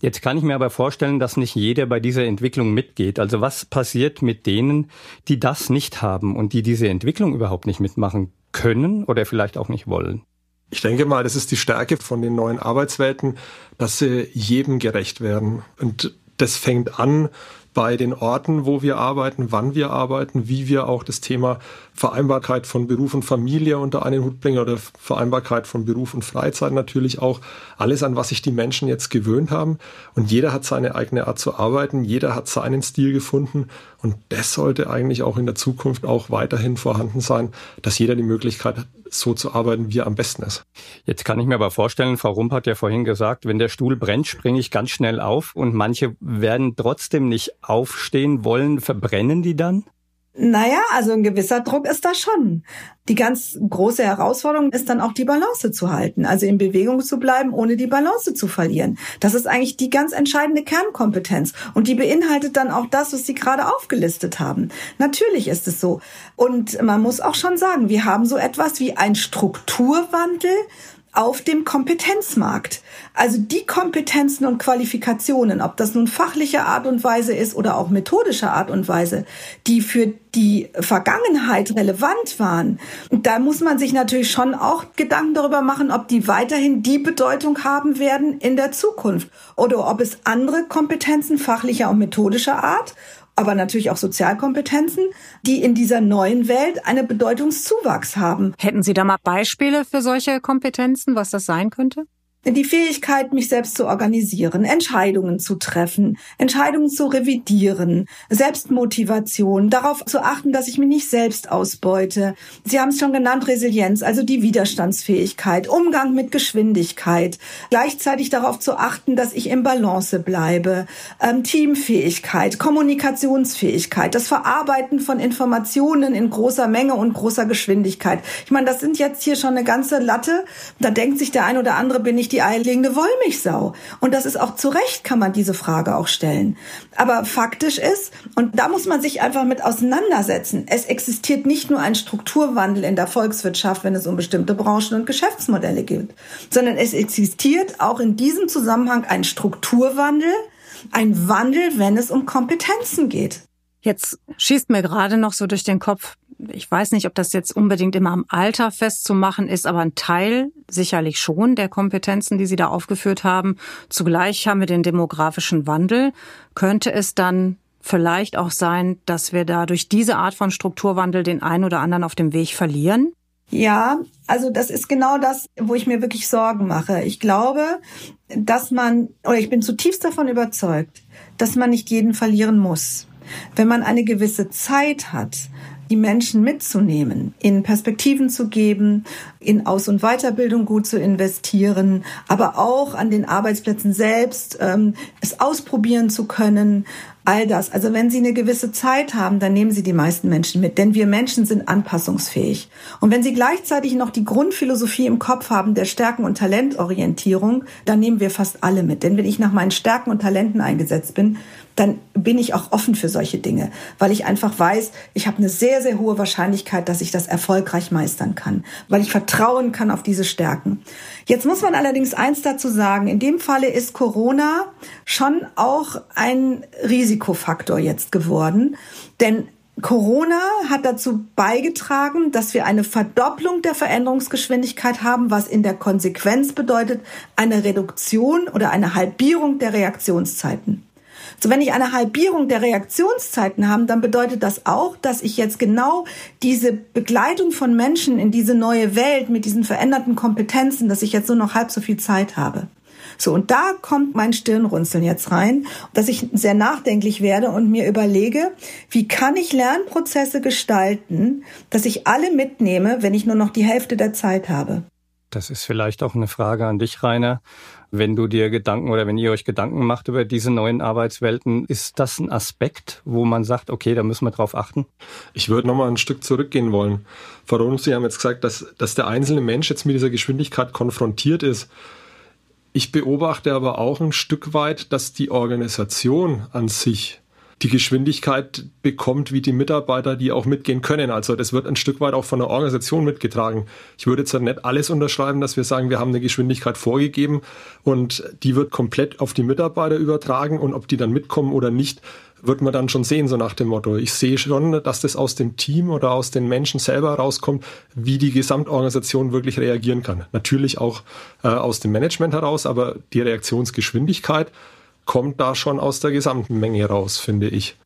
Jetzt 0.00 0.22
kann 0.22 0.38
ich 0.38 0.44
mir 0.44 0.54
aber 0.54 0.70
vorstellen, 0.70 1.20
dass 1.20 1.36
nicht 1.36 1.54
jeder 1.54 1.84
bei 1.84 2.00
dieser 2.00 2.24
Entwicklung 2.24 2.72
mitgeht. 2.72 3.18
Also 3.18 3.42
was 3.42 3.66
passiert 3.66 4.22
mit 4.22 4.46
denen, 4.46 4.90
die 5.28 5.38
das 5.38 5.68
nicht 5.68 6.00
haben 6.00 6.36
und 6.36 6.54
die 6.54 6.62
diese 6.62 6.88
Entwicklung 6.88 7.34
überhaupt 7.34 7.66
nicht 7.66 7.80
mitmachen 7.80 8.32
können 8.52 9.04
oder 9.04 9.26
vielleicht 9.26 9.58
auch 9.58 9.68
nicht 9.68 9.86
wollen? 9.86 10.22
Ich 10.70 10.80
denke 10.80 11.04
mal, 11.04 11.22
das 11.22 11.36
ist 11.36 11.50
die 11.50 11.56
Stärke 11.56 11.98
von 11.98 12.22
den 12.22 12.34
neuen 12.34 12.58
Arbeitswelten, 12.58 13.36
dass 13.76 13.98
sie 13.98 14.28
jedem 14.32 14.78
gerecht 14.78 15.20
werden. 15.20 15.62
Und 15.78 16.14
das 16.38 16.56
fängt 16.56 16.98
an 16.98 17.28
bei 17.74 17.96
den 17.96 18.12
Orten, 18.12 18.66
wo 18.66 18.82
wir 18.82 18.98
arbeiten, 18.98 19.50
wann 19.50 19.74
wir 19.74 19.90
arbeiten, 19.90 20.48
wie 20.48 20.68
wir 20.68 20.88
auch 20.88 21.04
das 21.04 21.20
Thema 21.20 21.58
Vereinbarkeit 21.94 22.66
von 22.66 22.86
Beruf 22.86 23.14
und 23.14 23.24
Familie 23.24 23.78
unter 23.78 24.04
einen 24.04 24.22
Hut 24.24 24.40
bringen 24.40 24.58
oder 24.58 24.76
Vereinbarkeit 24.98 25.66
von 25.66 25.84
Beruf 25.84 26.12
und 26.14 26.24
Freizeit 26.24 26.72
natürlich 26.72 27.20
auch. 27.20 27.40
Alles, 27.78 28.02
an 28.02 28.16
was 28.16 28.28
sich 28.28 28.42
die 28.42 28.52
Menschen 28.52 28.88
jetzt 28.88 29.10
gewöhnt 29.10 29.50
haben. 29.50 29.78
Und 30.14 30.30
jeder 30.30 30.52
hat 30.52 30.64
seine 30.64 30.94
eigene 30.94 31.26
Art 31.26 31.38
zu 31.38 31.54
arbeiten, 31.54 32.04
jeder 32.04 32.34
hat 32.34 32.48
seinen 32.48 32.82
Stil 32.82 33.12
gefunden. 33.12 33.68
Und 34.02 34.16
das 34.30 34.52
sollte 34.52 34.90
eigentlich 34.90 35.22
auch 35.22 35.38
in 35.38 35.46
der 35.46 35.54
Zukunft 35.54 36.04
auch 36.04 36.30
weiterhin 36.30 36.76
vorhanden 36.76 37.20
sein, 37.20 37.50
dass 37.82 37.98
jeder 37.98 38.16
die 38.16 38.24
Möglichkeit 38.24 38.78
hat, 38.78 38.86
so 39.08 39.34
zu 39.34 39.54
arbeiten, 39.54 39.92
wie 39.92 39.98
er 39.98 40.06
am 40.06 40.14
besten 40.14 40.42
ist. 40.42 40.64
Jetzt 41.04 41.24
kann 41.24 41.38
ich 41.38 41.46
mir 41.46 41.54
aber 41.54 41.70
vorstellen, 41.70 42.16
Frau 42.16 42.32
Rump 42.32 42.52
hat 42.52 42.66
ja 42.66 42.74
vorhin 42.74 43.04
gesagt, 43.04 43.46
wenn 43.46 43.58
der 43.58 43.68
Stuhl 43.68 43.94
brennt, 43.94 44.26
springe 44.26 44.58
ich 44.58 44.70
ganz 44.70 44.90
schnell 44.90 45.20
auf 45.20 45.54
und 45.54 45.74
manche 45.74 46.16
werden 46.20 46.74
trotzdem 46.76 47.28
nicht 47.28 47.52
aufstehen 47.62 48.44
wollen. 48.44 48.80
Verbrennen 48.80 49.42
die 49.42 49.54
dann? 49.54 49.84
Naja, 50.34 50.80
also 50.92 51.12
ein 51.12 51.22
gewisser 51.22 51.60
Druck 51.60 51.86
ist 51.86 52.06
da 52.06 52.14
schon. 52.14 52.64
Die 53.08 53.14
ganz 53.14 53.58
große 53.68 54.02
Herausforderung 54.02 54.72
ist 54.72 54.88
dann 54.88 55.02
auch 55.02 55.12
die 55.12 55.26
Balance 55.26 55.72
zu 55.72 55.92
halten, 55.92 56.24
also 56.24 56.46
in 56.46 56.56
Bewegung 56.56 57.00
zu 57.00 57.18
bleiben, 57.18 57.52
ohne 57.52 57.76
die 57.76 57.86
Balance 57.86 58.32
zu 58.32 58.48
verlieren. 58.48 58.96
Das 59.20 59.34
ist 59.34 59.46
eigentlich 59.46 59.76
die 59.76 59.90
ganz 59.90 60.12
entscheidende 60.12 60.62
Kernkompetenz 60.62 61.52
und 61.74 61.86
die 61.86 61.96
beinhaltet 61.96 62.56
dann 62.56 62.70
auch 62.70 62.86
das, 62.86 63.12
was 63.12 63.26
Sie 63.26 63.34
gerade 63.34 63.66
aufgelistet 63.74 64.40
haben. 64.40 64.70
Natürlich 64.98 65.48
ist 65.48 65.68
es 65.68 65.80
so. 65.80 66.00
Und 66.36 66.80
man 66.80 67.02
muss 67.02 67.20
auch 67.20 67.34
schon 67.34 67.58
sagen, 67.58 67.90
wir 67.90 68.06
haben 68.06 68.24
so 68.24 68.38
etwas 68.38 68.80
wie 68.80 68.96
ein 68.96 69.14
Strukturwandel 69.14 70.54
auf 71.12 71.42
dem 71.42 71.64
Kompetenzmarkt. 71.64 72.80
Also 73.12 73.36
die 73.38 73.66
Kompetenzen 73.66 74.46
und 74.46 74.56
Qualifikationen, 74.56 75.60
ob 75.60 75.76
das 75.76 75.94
nun 75.94 76.06
fachliche 76.06 76.64
Art 76.64 76.86
und 76.86 77.04
Weise 77.04 77.34
ist 77.34 77.54
oder 77.54 77.76
auch 77.76 77.90
methodische 77.90 78.50
Art 78.50 78.70
und 78.70 78.88
Weise, 78.88 79.26
die 79.66 79.82
für 79.82 80.14
die 80.34 80.70
Vergangenheit 80.72 81.76
relevant 81.76 82.38
waren, 82.38 82.80
da 83.10 83.38
muss 83.38 83.60
man 83.60 83.78
sich 83.78 83.92
natürlich 83.92 84.30
schon 84.30 84.54
auch 84.54 84.86
Gedanken 84.96 85.34
darüber 85.34 85.60
machen, 85.60 85.90
ob 85.90 86.08
die 86.08 86.26
weiterhin 86.26 86.82
die 86.82 86.98
Bedeutung 86.98 87.62
haben 87.62 87.98
werden 87.98 88.38
in 88.38 88.56
der 88.56 88.72
Zukunft 88.72 89.28
oder 89.56 89.86
ob 89.86 90.00
es 90.00 90.18
andere 90.24 90.64
Kompetenzen 90.64 91.36
fachlicher 91.36 91.90
und 91.90 91.98
methodischer 91.98 92.64
Art 92.64 92.94
aber 93.42 93.56
natürlich 93.56 93.90
auch 93.90 93.96
Sozialkompetenzen, 93.96 95.04
die 95.44 95.62
in 95.62 95.74
dieser 95.74 96.00
neuen 96.00 96.46
Welt 96.46 96.86
eine 96.86 97.02
Bedeutungszuwachs 97.02 98.16
haben. 98.16 98.54
Hätten 98.58 98.84
Sie 98.84 98.94
da 98.94 99.02
mal 99.02 99.16
Beispiele 99.22 99.84
für 99.84 100.00
solche 100.00 100.40
Kompetenzen, 100.40 101.16
was 101.16 101.30
das 101.30 101.44
sein 101.44 101.70
könnte? 101.70 102.04
Die 102.50 102.64
Fähigkeit, 102.64 103.32
mich 103.32 103.48
selbst 103.48 103.76
zu 103.76 103.86
organisieren, 103.86 104.64
Entscheidungen 104.64 105.38
zu 105.38 105.54
treffen, 105.54 106.18
Entscheidungen 106.38 106.88
zu 106.88 107.06
revidieren, 107.06 108.08
Selbstmotivation, 108.30 109.70
darauf 109.70 110.04
zu 110.04 110.20
achten, 110.20 110.50
dass 110.52 110.66
ich 110.66 110.76
mich 110.76 110.88
nicht 110.88 111.08
selbst 111.08 111.52
ausbeute. 111.52 112.34
Sie 112.64 112.80
haben 112.80 112.88
es 112.88 112.98
schon 112.98 113.12
genannt, 113.12 113.46
Resilienz, 113.46 114.02
also 114.02 114.24
die 114.24 114.42
Widerstandsfähigkeit, 114.42 115.68
Umgang 115.68 116.14
mit 116.14 116.32
Geschwindigkeit, 116.32 117.38
gleichzeitig 117.70 118.28
darauf 118.28 118.58
zu 118.58 118.76
achten, 118.76 119.14
dass 119.14 119.32
ich 119.34 119.48
im 119.48 119.62
Balance 119.62 120.18
bleibe, 120.18 120.86
ähm, 121.20 121.44
Teamfähigkeit, 121.44 122.58
Kommunikationsfähigkeit, 122.58 124.16
das 124.16 124.26
Verarbeiten 124.26 124.98
von 124.98 125.20
Informationen 125.20 126.12
in 126.12 126.28
großer 126.28 126.66
Menge 126.66 126.94
und 126.94 127.12
großer 127.12 127.46
Geschwindigkeit. 127.46 128.18
Ich 128.44 128.50
meine, 128.50 128.66
das 128.66 128.80
sind 128.80 128.98
jetzt 128.98 129.22
hier 129.22 129.36
schon 129.36 129.50
eine 129.50 129.62
ganze 129.64 130.00
Latte. 130.00 130.44
Da 130.80 130.90
denkt 130.90 131.20
sich 131.20 131.30
der 131.30 131.44
ein 131.44 131.56
oder 131.56 131.76
andere, 131.76 132.00
bin 132.00 132.18
ich 132.18 132.31
die 132.32 132.42
eierlegende 132.42 132.96
Wollmilchsau? 132.96 133.74
Und 134.00 134.14
das 134.14 134.26
ist 134.26 134.40
auch 134.40 134.56
zu 134.56 134.68
Recht, 134.68 135.04
kann 135.04 135.18
man 135.18 135.32
diese 135.32 135.54
Frage 135.54 135.96
auch 135.96 136.08
stellen. 136.08 136.56
Aber 136.96 137.24
faktisch 137.24 137.78
ist, 137.78 138.12
und 138.34 138.58
da 138.58 138.68
muss 138.68 138.86
man 138.86 139.00
sich 139.00 139.22
einfach 139.22 139.44
mit 139.44 139.62
auseinandersetzen, 139.62 140.66
es 140.68 140.86
existiert 140.86 141.46
nicht 141.46 141.70
nur 141.70 141.80
ein 141.80 141.94
Strukturwandel 141.94 142.84
in 142.84 142.96
der 142.96 143.06
Volkswirtschaft, 143.06 143.84
wenn 143.84 143.94
es 143.94 144.06
um 144.06 144.16
bestimmte 144.16 144.54
Branchen 144.54 144.94
und 144.94 145.06
Geschäftsmodelle 145.06 145.84
geht, 145.84 146.14
sondern 146.50 146.76
es 146.76 146.94
existiert 146.94 147.80
auch 147.80 148.00
in 148.00 148.16
diesem 148.16 148.48
Zusammenhang 148.48 149.04
ein 149.04 149.24
Strukturwandel, 149.24 150.32
ein 150.90 151.28
Wandel, 151.28 151.78
wenn 151.78 151.96
es 151.96 152.10
um 152.10 152.26
Kompetenzen 152.26 153.08
geht. 153.08 153.42
Jetzt 153.82 154.18
schießt 154.36 154.70
mir 154.70 154.80
gerade 154.80 155.16
noch 155.16 155.32
so 155.32 155.46
durch 155.46 155.64
den 155.64 155.80
Kopf, 155.80 156.16
ich 156.48 156.70
weiß 156.70 156.92
nicht, 156.92 157.06
ob 157.06 157.14
das 157.14 157.32
jetzt 157.32 157.54
unbedingt 157.54 157.94
immer 157.94 158.10
am 158.10 158.24
Alter 158.28 158.70
festzumachen 158.70 159.48
ist, 159.48 159.66
aber 159.66 159.80
ein 159.80 159.94
Teil 159.94 160.50
sicherlich 160.68 161.18
schon 161.18 161.54
der 161.54 161.68
Kompetenzen, 161.68 162.38
die 162.38 162.46
Sie 162.46 162.56
da 162.56 162.68
aufgeführt 162.68 163.24
haben. 163.24 163.56
Zugleich 163.88 164.48
haben 164.48 164.60
wir 164.60 164.66
den 164.66 164.82
demografischen 164.82 165.66
Wandel. 165.66 166.12
Könnte 166.54 166.92
es 166.92 167.14
dann 167.14 167.58
vielleicht 167.80 168.36
auch 168.36 168.50
sein, 168.50 168.98
dass 169.06 169.32
wir 169.32 169.44
da 169.44 169.66
durch 169.66 169.88
diese 169.88 170.16
Art 170.16 170.34
von 170.34 170.50
Strukturwandel 170.50 171.22
den 171.22 171.42
einen 171.42 171.64
oder 171.64 171.80
anderen 171.80 172.04
auf 172.04 172.14
dem 172.14 172.32
Weg 172.32 172.54
verlieren? 172.54 173.12
Ja, 173.50 173.98
also 174.26 174.50
das 174.50 174.70
ist 174.70 174.88
genau 174.88 175.18
das, 175.18 175.46
wo 175.60 175.74
ich 175.74 175.86
mir 175.86 176.00
wirklich 176.00 176.26
Sorgen 176.26 176.66
mache. 176.66 177.02
Ich 177.02 177.20
glaube, 177.20 177.80
dass 178.28 178.70
man, 178.70 179.08
oder 179.24 179.38
ich 179.38 179.50
bin 179.50 179.60
zutiefst 179.60 180.04
davon 180.04 180.28
überzeugt, 180.28 181.02
dass 181.36 181.54
man 181.54 181.70
nicht 181.70 181.90
jeden 181.90 182.14
verlieren 182.14 182.58
muss. 182.58 183.06
Wenn 183.56 183.68
man 183.68 183.82
eine 183.82 184.04
gewisse 184.04 184.50
Zeit 184.50 185.12
hat, 185.12 185.48
die 185.92 185.96
Menschen 185.96 186.42
mitzunehmen, 186.42 187.34
in 187.38 187.62
Perspektiven 187.62 188.30
zu 188.30 188.48
geben, 188.48 189.04
in 189.40 189.66
Aus- 189.66 189.88
und 189.88 190.00
Weiterbildung 190.00 190.64
gut 190.64 190.86
zu 190.86 190.98
investieren, 190.98 192.04
aber 192.28 192.58
auch 192.58 192.94
an 192.94 193.10
den 193.10 193.26
Arbeitsplätzen 193.26 193.92
selbst 193.92 194.56
ähm, 194.60 194.94
es 195.20 195.40
ausprobieren 195.40 196.08
zu 196.08 196.24
können, 196.24 196.86
all 197.24 197.46
das. 197.46 197.70
Also 197.70 197.92
wenn 197.92 198.10
Sie 198.10 198.18
eine 198.18 198.32
gewisse 198.32 198.72
Zeit 198.72 199.14
haben, 199.14 199.38
dann 199.38 199.52
nehmen 199.52 199.70
Sie 199.70 199.82
die 199.82 199.92
meisten 199.92 200.28
Menschen 200.28 200.60
mit, 200.60 200.78
denn 200.78 200.94
wir 200.94 201.06
Menschen 201.06 201.44
sind 201.44 201.68
anpassungsfähig. 201.68 202.68
Und 203.00 203.10
wenn 203.10 203.22
Sie 203.22 203.34
gleichzeitig 203.34 203.94
noch 203.94 204.10
die 204.10 204.24
Grundphilosophie 204.24 205.06
im 205.06 205.18
Kopf 205.18 205.50
haben 205.50 205.74
der 205.74 205.84
Stärken- 205.84 206.24
und 206.24 206.38
Talentorientierung, 206.38 207.64
dann 207.84 208.00
nehmen 208.00 208.18
wir 208.18 208.30
fast 208.30 208.64
alle 208.64 208.82
mit. 208.82 209.02
Denn 209.02 209.16
wenn 209.16 209.26
ich 209.26 209.38
nach 209.38 209.52
meinen 209.52 209.70
Stärken 209.70 210.10
und 210.10 210.22
Talenten 210.22 210.60
eingesetzt 210.60 211.14
bin, 211.14 211.36
dann 211.76 212.00
bin 212.14 212.38
ich 212.38 212.54
auch 212.54 212.72
offen 212.72 212.94
für 212.94 213.08
solche 213.08 213.38
Dinge, 213.38 213.70
weil 213.98 214.12
ich 214.12 214.24
einfach 214.24 214.58
weiß, 214.58 214.92
ich 215.14 215.26
habe 215.26 215.38
eine 215.38 215.48
sehr, 215.48 215.82
sehr 215.82 215.98
hohe 215.98 216.18
Wahrscheinlichkeit, 216.18 216.88
dass 216.88 217.00
ich 217.00 217.10
das 217.10 217.26
erfolgreich 217.26 217.90
meistern 217.90 218.34
kann, 218.34 218.64
weil 218.88 219.00
ich 219.00 219.10
vertrauen 219.10 219.72
kann 219.72 219.90
auf 219.90 220.02
diese 220.02 220.24
Stärken. 220.24 220.82
Jetzt 221.26 221.46
muss 221.46 221.62
man 221.62 221.74
allerdings 221.74 222.14
eins 222.14 222.42
dazu 222.42 222.68
sagen, 222.68 223.06
in 223.08 223.18
dem 223.18 223.38
Falle 223.38 223.68
ist 223.68 223.92
Corona 223.92 224.66
schon 225.04 225.46
auch 225.56 226.00
ein 226.14 226.64
Risikofaktor 226.82 227.78
jetzt 227.78 228.12
geworden, 228.12 228.76
denn 229.20 229.48
Corona 229.80 230.40
hat 230.68 230.84
dazu 230.84 231.24
beigetragen, 231.34 232.30
dass 232.30 232.52
wir 232.52 232.66
eine 232.66 232.84
Verdopplung 232.84 233.62
der 233.62 233.74
Veränderungsgeschwindigkeit 233.74 235.02
haben, 235.02 235.30
was 235.30 235.48
in 235.48 235.62
der 235.62 235.74
Konsequenz 235.74 236.52
bedeutet 236.52 237.00
eine 237.36 237.64
Reduktion 237.64 238.48
oder 238.48 238.70
eine 238.70 238.94
Halbierung 238.94 239.58
der 239.58 239.72
Reaktionszeiten. 239.72 240.84
So, 241.40 241.50
wenn 241.50 241.60
ich 241.60 241.72
eine 241.72 241.92
Halbierung 241.92 242.48
der 242.48 242.62
Reaktionszeiten 242.62 243.68
habe, 243.68 243.84
dann 243.84 244.00
bedeutet 244.00 244.42
das 244.42 244.66
auch, 244.66 244.96
dass 244.96 245.22
ich 245.22 245.36
jetzt 245.36 245.58
genau 245.58 246.04
diese 246.42 246.72
Begleitung 246.72 247.52
von 247.52 247.76
Menschen 247.76 248.18
in 248.18 248.30
diese 248.30 248.54
neue 248.54 248.96
Welt 248.96 249.28
mit 249.28 249.44
diesen 249.44 249.64
veränderten 249.64 250.16
Kompetenzen, 250.16 250.88
dass 250.88 251.02
ich 251.02 251.12
jetzt 251.12 251.28
nur 251.28 251.36
noch 251.36 251.54
halb 251.54 251.70
so 251.70 251.80
viel 251.80 251.96
Zeit 251.96 252.36
habe. 252.36 252.68
So, 253.18 253.32
und 253.32 253.50
da 253.50 253.72
kommt 253.80 254.14
mein 254.14 254.32
Stirnrunzeln 254.32 255.04
jetzt 255.04 255.30
rein, 255.30 255.66
dass 255.94 256.08
ich 256.08 256.28
sehr 256.32 256.54
nachdenklich 256.54 257.20
werde 257.20 257.50
und 257.50 257.70
mir 257.70 257.86
überlege, 257.86 258.52
wie 258.90 259.06
kann 259.06 259.36
ich 259.36 259.52
Lernprozesse 259.52 260.40
gestalten, 260.40 261.44
dass 261.70 261.84
ich 261.84 262.06
alle 262.06 262.32
mitnehme, 262.32 262.98
wenn 263.00 263.14
ich 263.14 263.26
nur 263.26 263.36
noch 263.36 263.50
die 263.50 263.64
Hälfte 263.64 263.96
der 263.96 264.12
Zeit 264.12 264.48
habe. 264.48 264.82
Das 265.30 265.50
ist 265.50 265.64
vielleicht 265.64 266.02
auch 266.02 266.14
eine 266.14 266.28
Frage 266.28 266.66
an 266.66 266.78
dich, 266.78 267.02
Rainer. 267.02 267.40
Wenn 267.94 268.16
du 268.16 268.26
dir 268.26 268.48
Gedanken 268.48 268.90
oder 268.90 269.06
wenn 269.06 269.18
ihr 269.18 269.30
euch 269.30 269.44
Gedanken 269.44 269.84
macht 269.84 270.08
über 270.08 270.24
diese 270.24 270.50
neuen 270.50 270.80
Arbeitswelten, 270.80 271.66
ist 271.66 271.98
das 271.98 272.18
ein 272.18 272.32
Aspekt, 272.32 273.02
wo 273.04 273.26
man 273.26 273.44
sagt, 273.44 273.68
okay, 273.68 273.94
da 273.94 274.02
müssen 274.02 274.24
wir 274.24 274.30
drauf 274.30 274.56
achten? 274.56 274.86
Ich 275.34 275.50
würde 275.50 275.68
nochmal 275.68 275.88
ein 275.88 275.98
Stück 275.98 276.24
zurückgehen 276.24 276.72
wollen. 276.72 277.04
Frau 277.44 277.56
Roden, 277.56 277.76
Sie 277.76 277.94
haben 277.94 278.02
jetzt 278.02 278.16
gesagt, 278.16 278.44
dass, 278.44 278.74
dass 278.78 278.94
der 278.94 279.08
einzelne 279.08 279.42
Mensch 279.42 279.68
jetzt 279.68 279.84
mit 279.84 279.94
dieser 279.94 280.08
Geschwindigkeit 280.08 280.72
konfrontiert 280.72 281.42
ist. 281.42 281.70
Ich 282.72 282.92
beobachte 282.92 283.52
aber 283.52 283.78
auch 283.78 284.00
ein 284.00 284.12
Stück 284.12 284.54
weit, 284.54 284.92
dass 284.92 285.12
die 285.12 285.30
Organisation 285.30 286.46
an 286.50 286.68
sich 286.68 287.21
die 287.62 287.68
Geschwindigkeit 287.68 288.64
bekommt, 288.82 289.30
wie 289.32 289.40
die 289.40 289.52
Mitarbeiter, 289.52 290.16
die 290.16 290.32
auch 290.32 290.46
mitgehen 290.46 290.82
können. 290.82 291.10
Also 291.10 291.36
das 291.36 291.52
wird 291.52 291.66
ein 291.66 291.76
Stück 291.76 292.00
weit 292.00 292.12
auch 292.12 292.24
von 292.24 292.40
der 292.40 292.48
Organisation 292.48 293.04
mitgetragen. 293.04 293.66
Ich 293.96 294.06
würde 294.06 294.22
jetzt 294.22 294.34
nicht 294.34 294.64
alles 294.64 294.90
unterschreiben, 294.90 295.40
dass 295.40 295.56
wir 295.56 295.64
sagen, 295.64 295.88
wir 295.88 296.00
haben 296.00 296.08
eine 296.08 296.20
Geschwindigkeit 296.20 296.76
vorgegeben 296.76 297.42
und 297.84 298.24
die 298.42 298.56
wird 298.56 298.72
komplett 298.72 299.20
auf 299.20 299.32
die 299.32 299.44
Mitarbeiter 299.44 299.96
übertragen 299.96 300.58
und 300.58 300.74
ob 300.74 300.88
die 300.88 300.96
dann 300.96 301.12
mitkommen 301.12 301.52
oder 301.52 301.70
nicht, 301.70 302.00
wird 302.44 302.60
man 302.60 302.72
dann 302.72 302.88
schon 302.88 303.04
sehen, 303.04 303.28
so 303.28 303.36
nach 303.36 303.54
dem 303.54 303.68
Motto. 303.68 303.96
Ich 303.96 304.12
sehe 304.12 304.36
schon, 304.36 304.82
dass 304.82 305.00
das 305.00 305.14
aus 305.14 305.36
dem 305.36 305.56
Team 305.56 305.90
oder 305.90 306.10
aus 306.10 306.32
den 306.32 306.48
Menschen 306.48 306.80
selber 306.80 307.14
rauskommt, 307.14 307.64
wie 307.94 308.18
die 308.18 308.32
Gesamtorganisation 308.32 309.30
wirklich 309.30 309.60
reagieren 309.60 310.02
kann. 310.02 310.26
Natürlich 310.32 310.78
auch 310.78 311.02
äh, 311.44 311.48
aus 311.48 311.78
dem 311.78 311.92
Management 311.92 312.34
heraus, 312.34 312.66
aber 312.66 312.96
die 313.12 313.20
Reaktionsgeschwindigkeit 313.20 314.50
kommt 315.12 315.38
da 315.42 315.54
schon 315.54 315.78
aus 315.78 316.00
der 316.00 316.10
gesamten 316.10 316.58
Menge 316.58 316.86
raus, 316.86 317.18
finde 317.18 317.46
ich. 317.46 317.76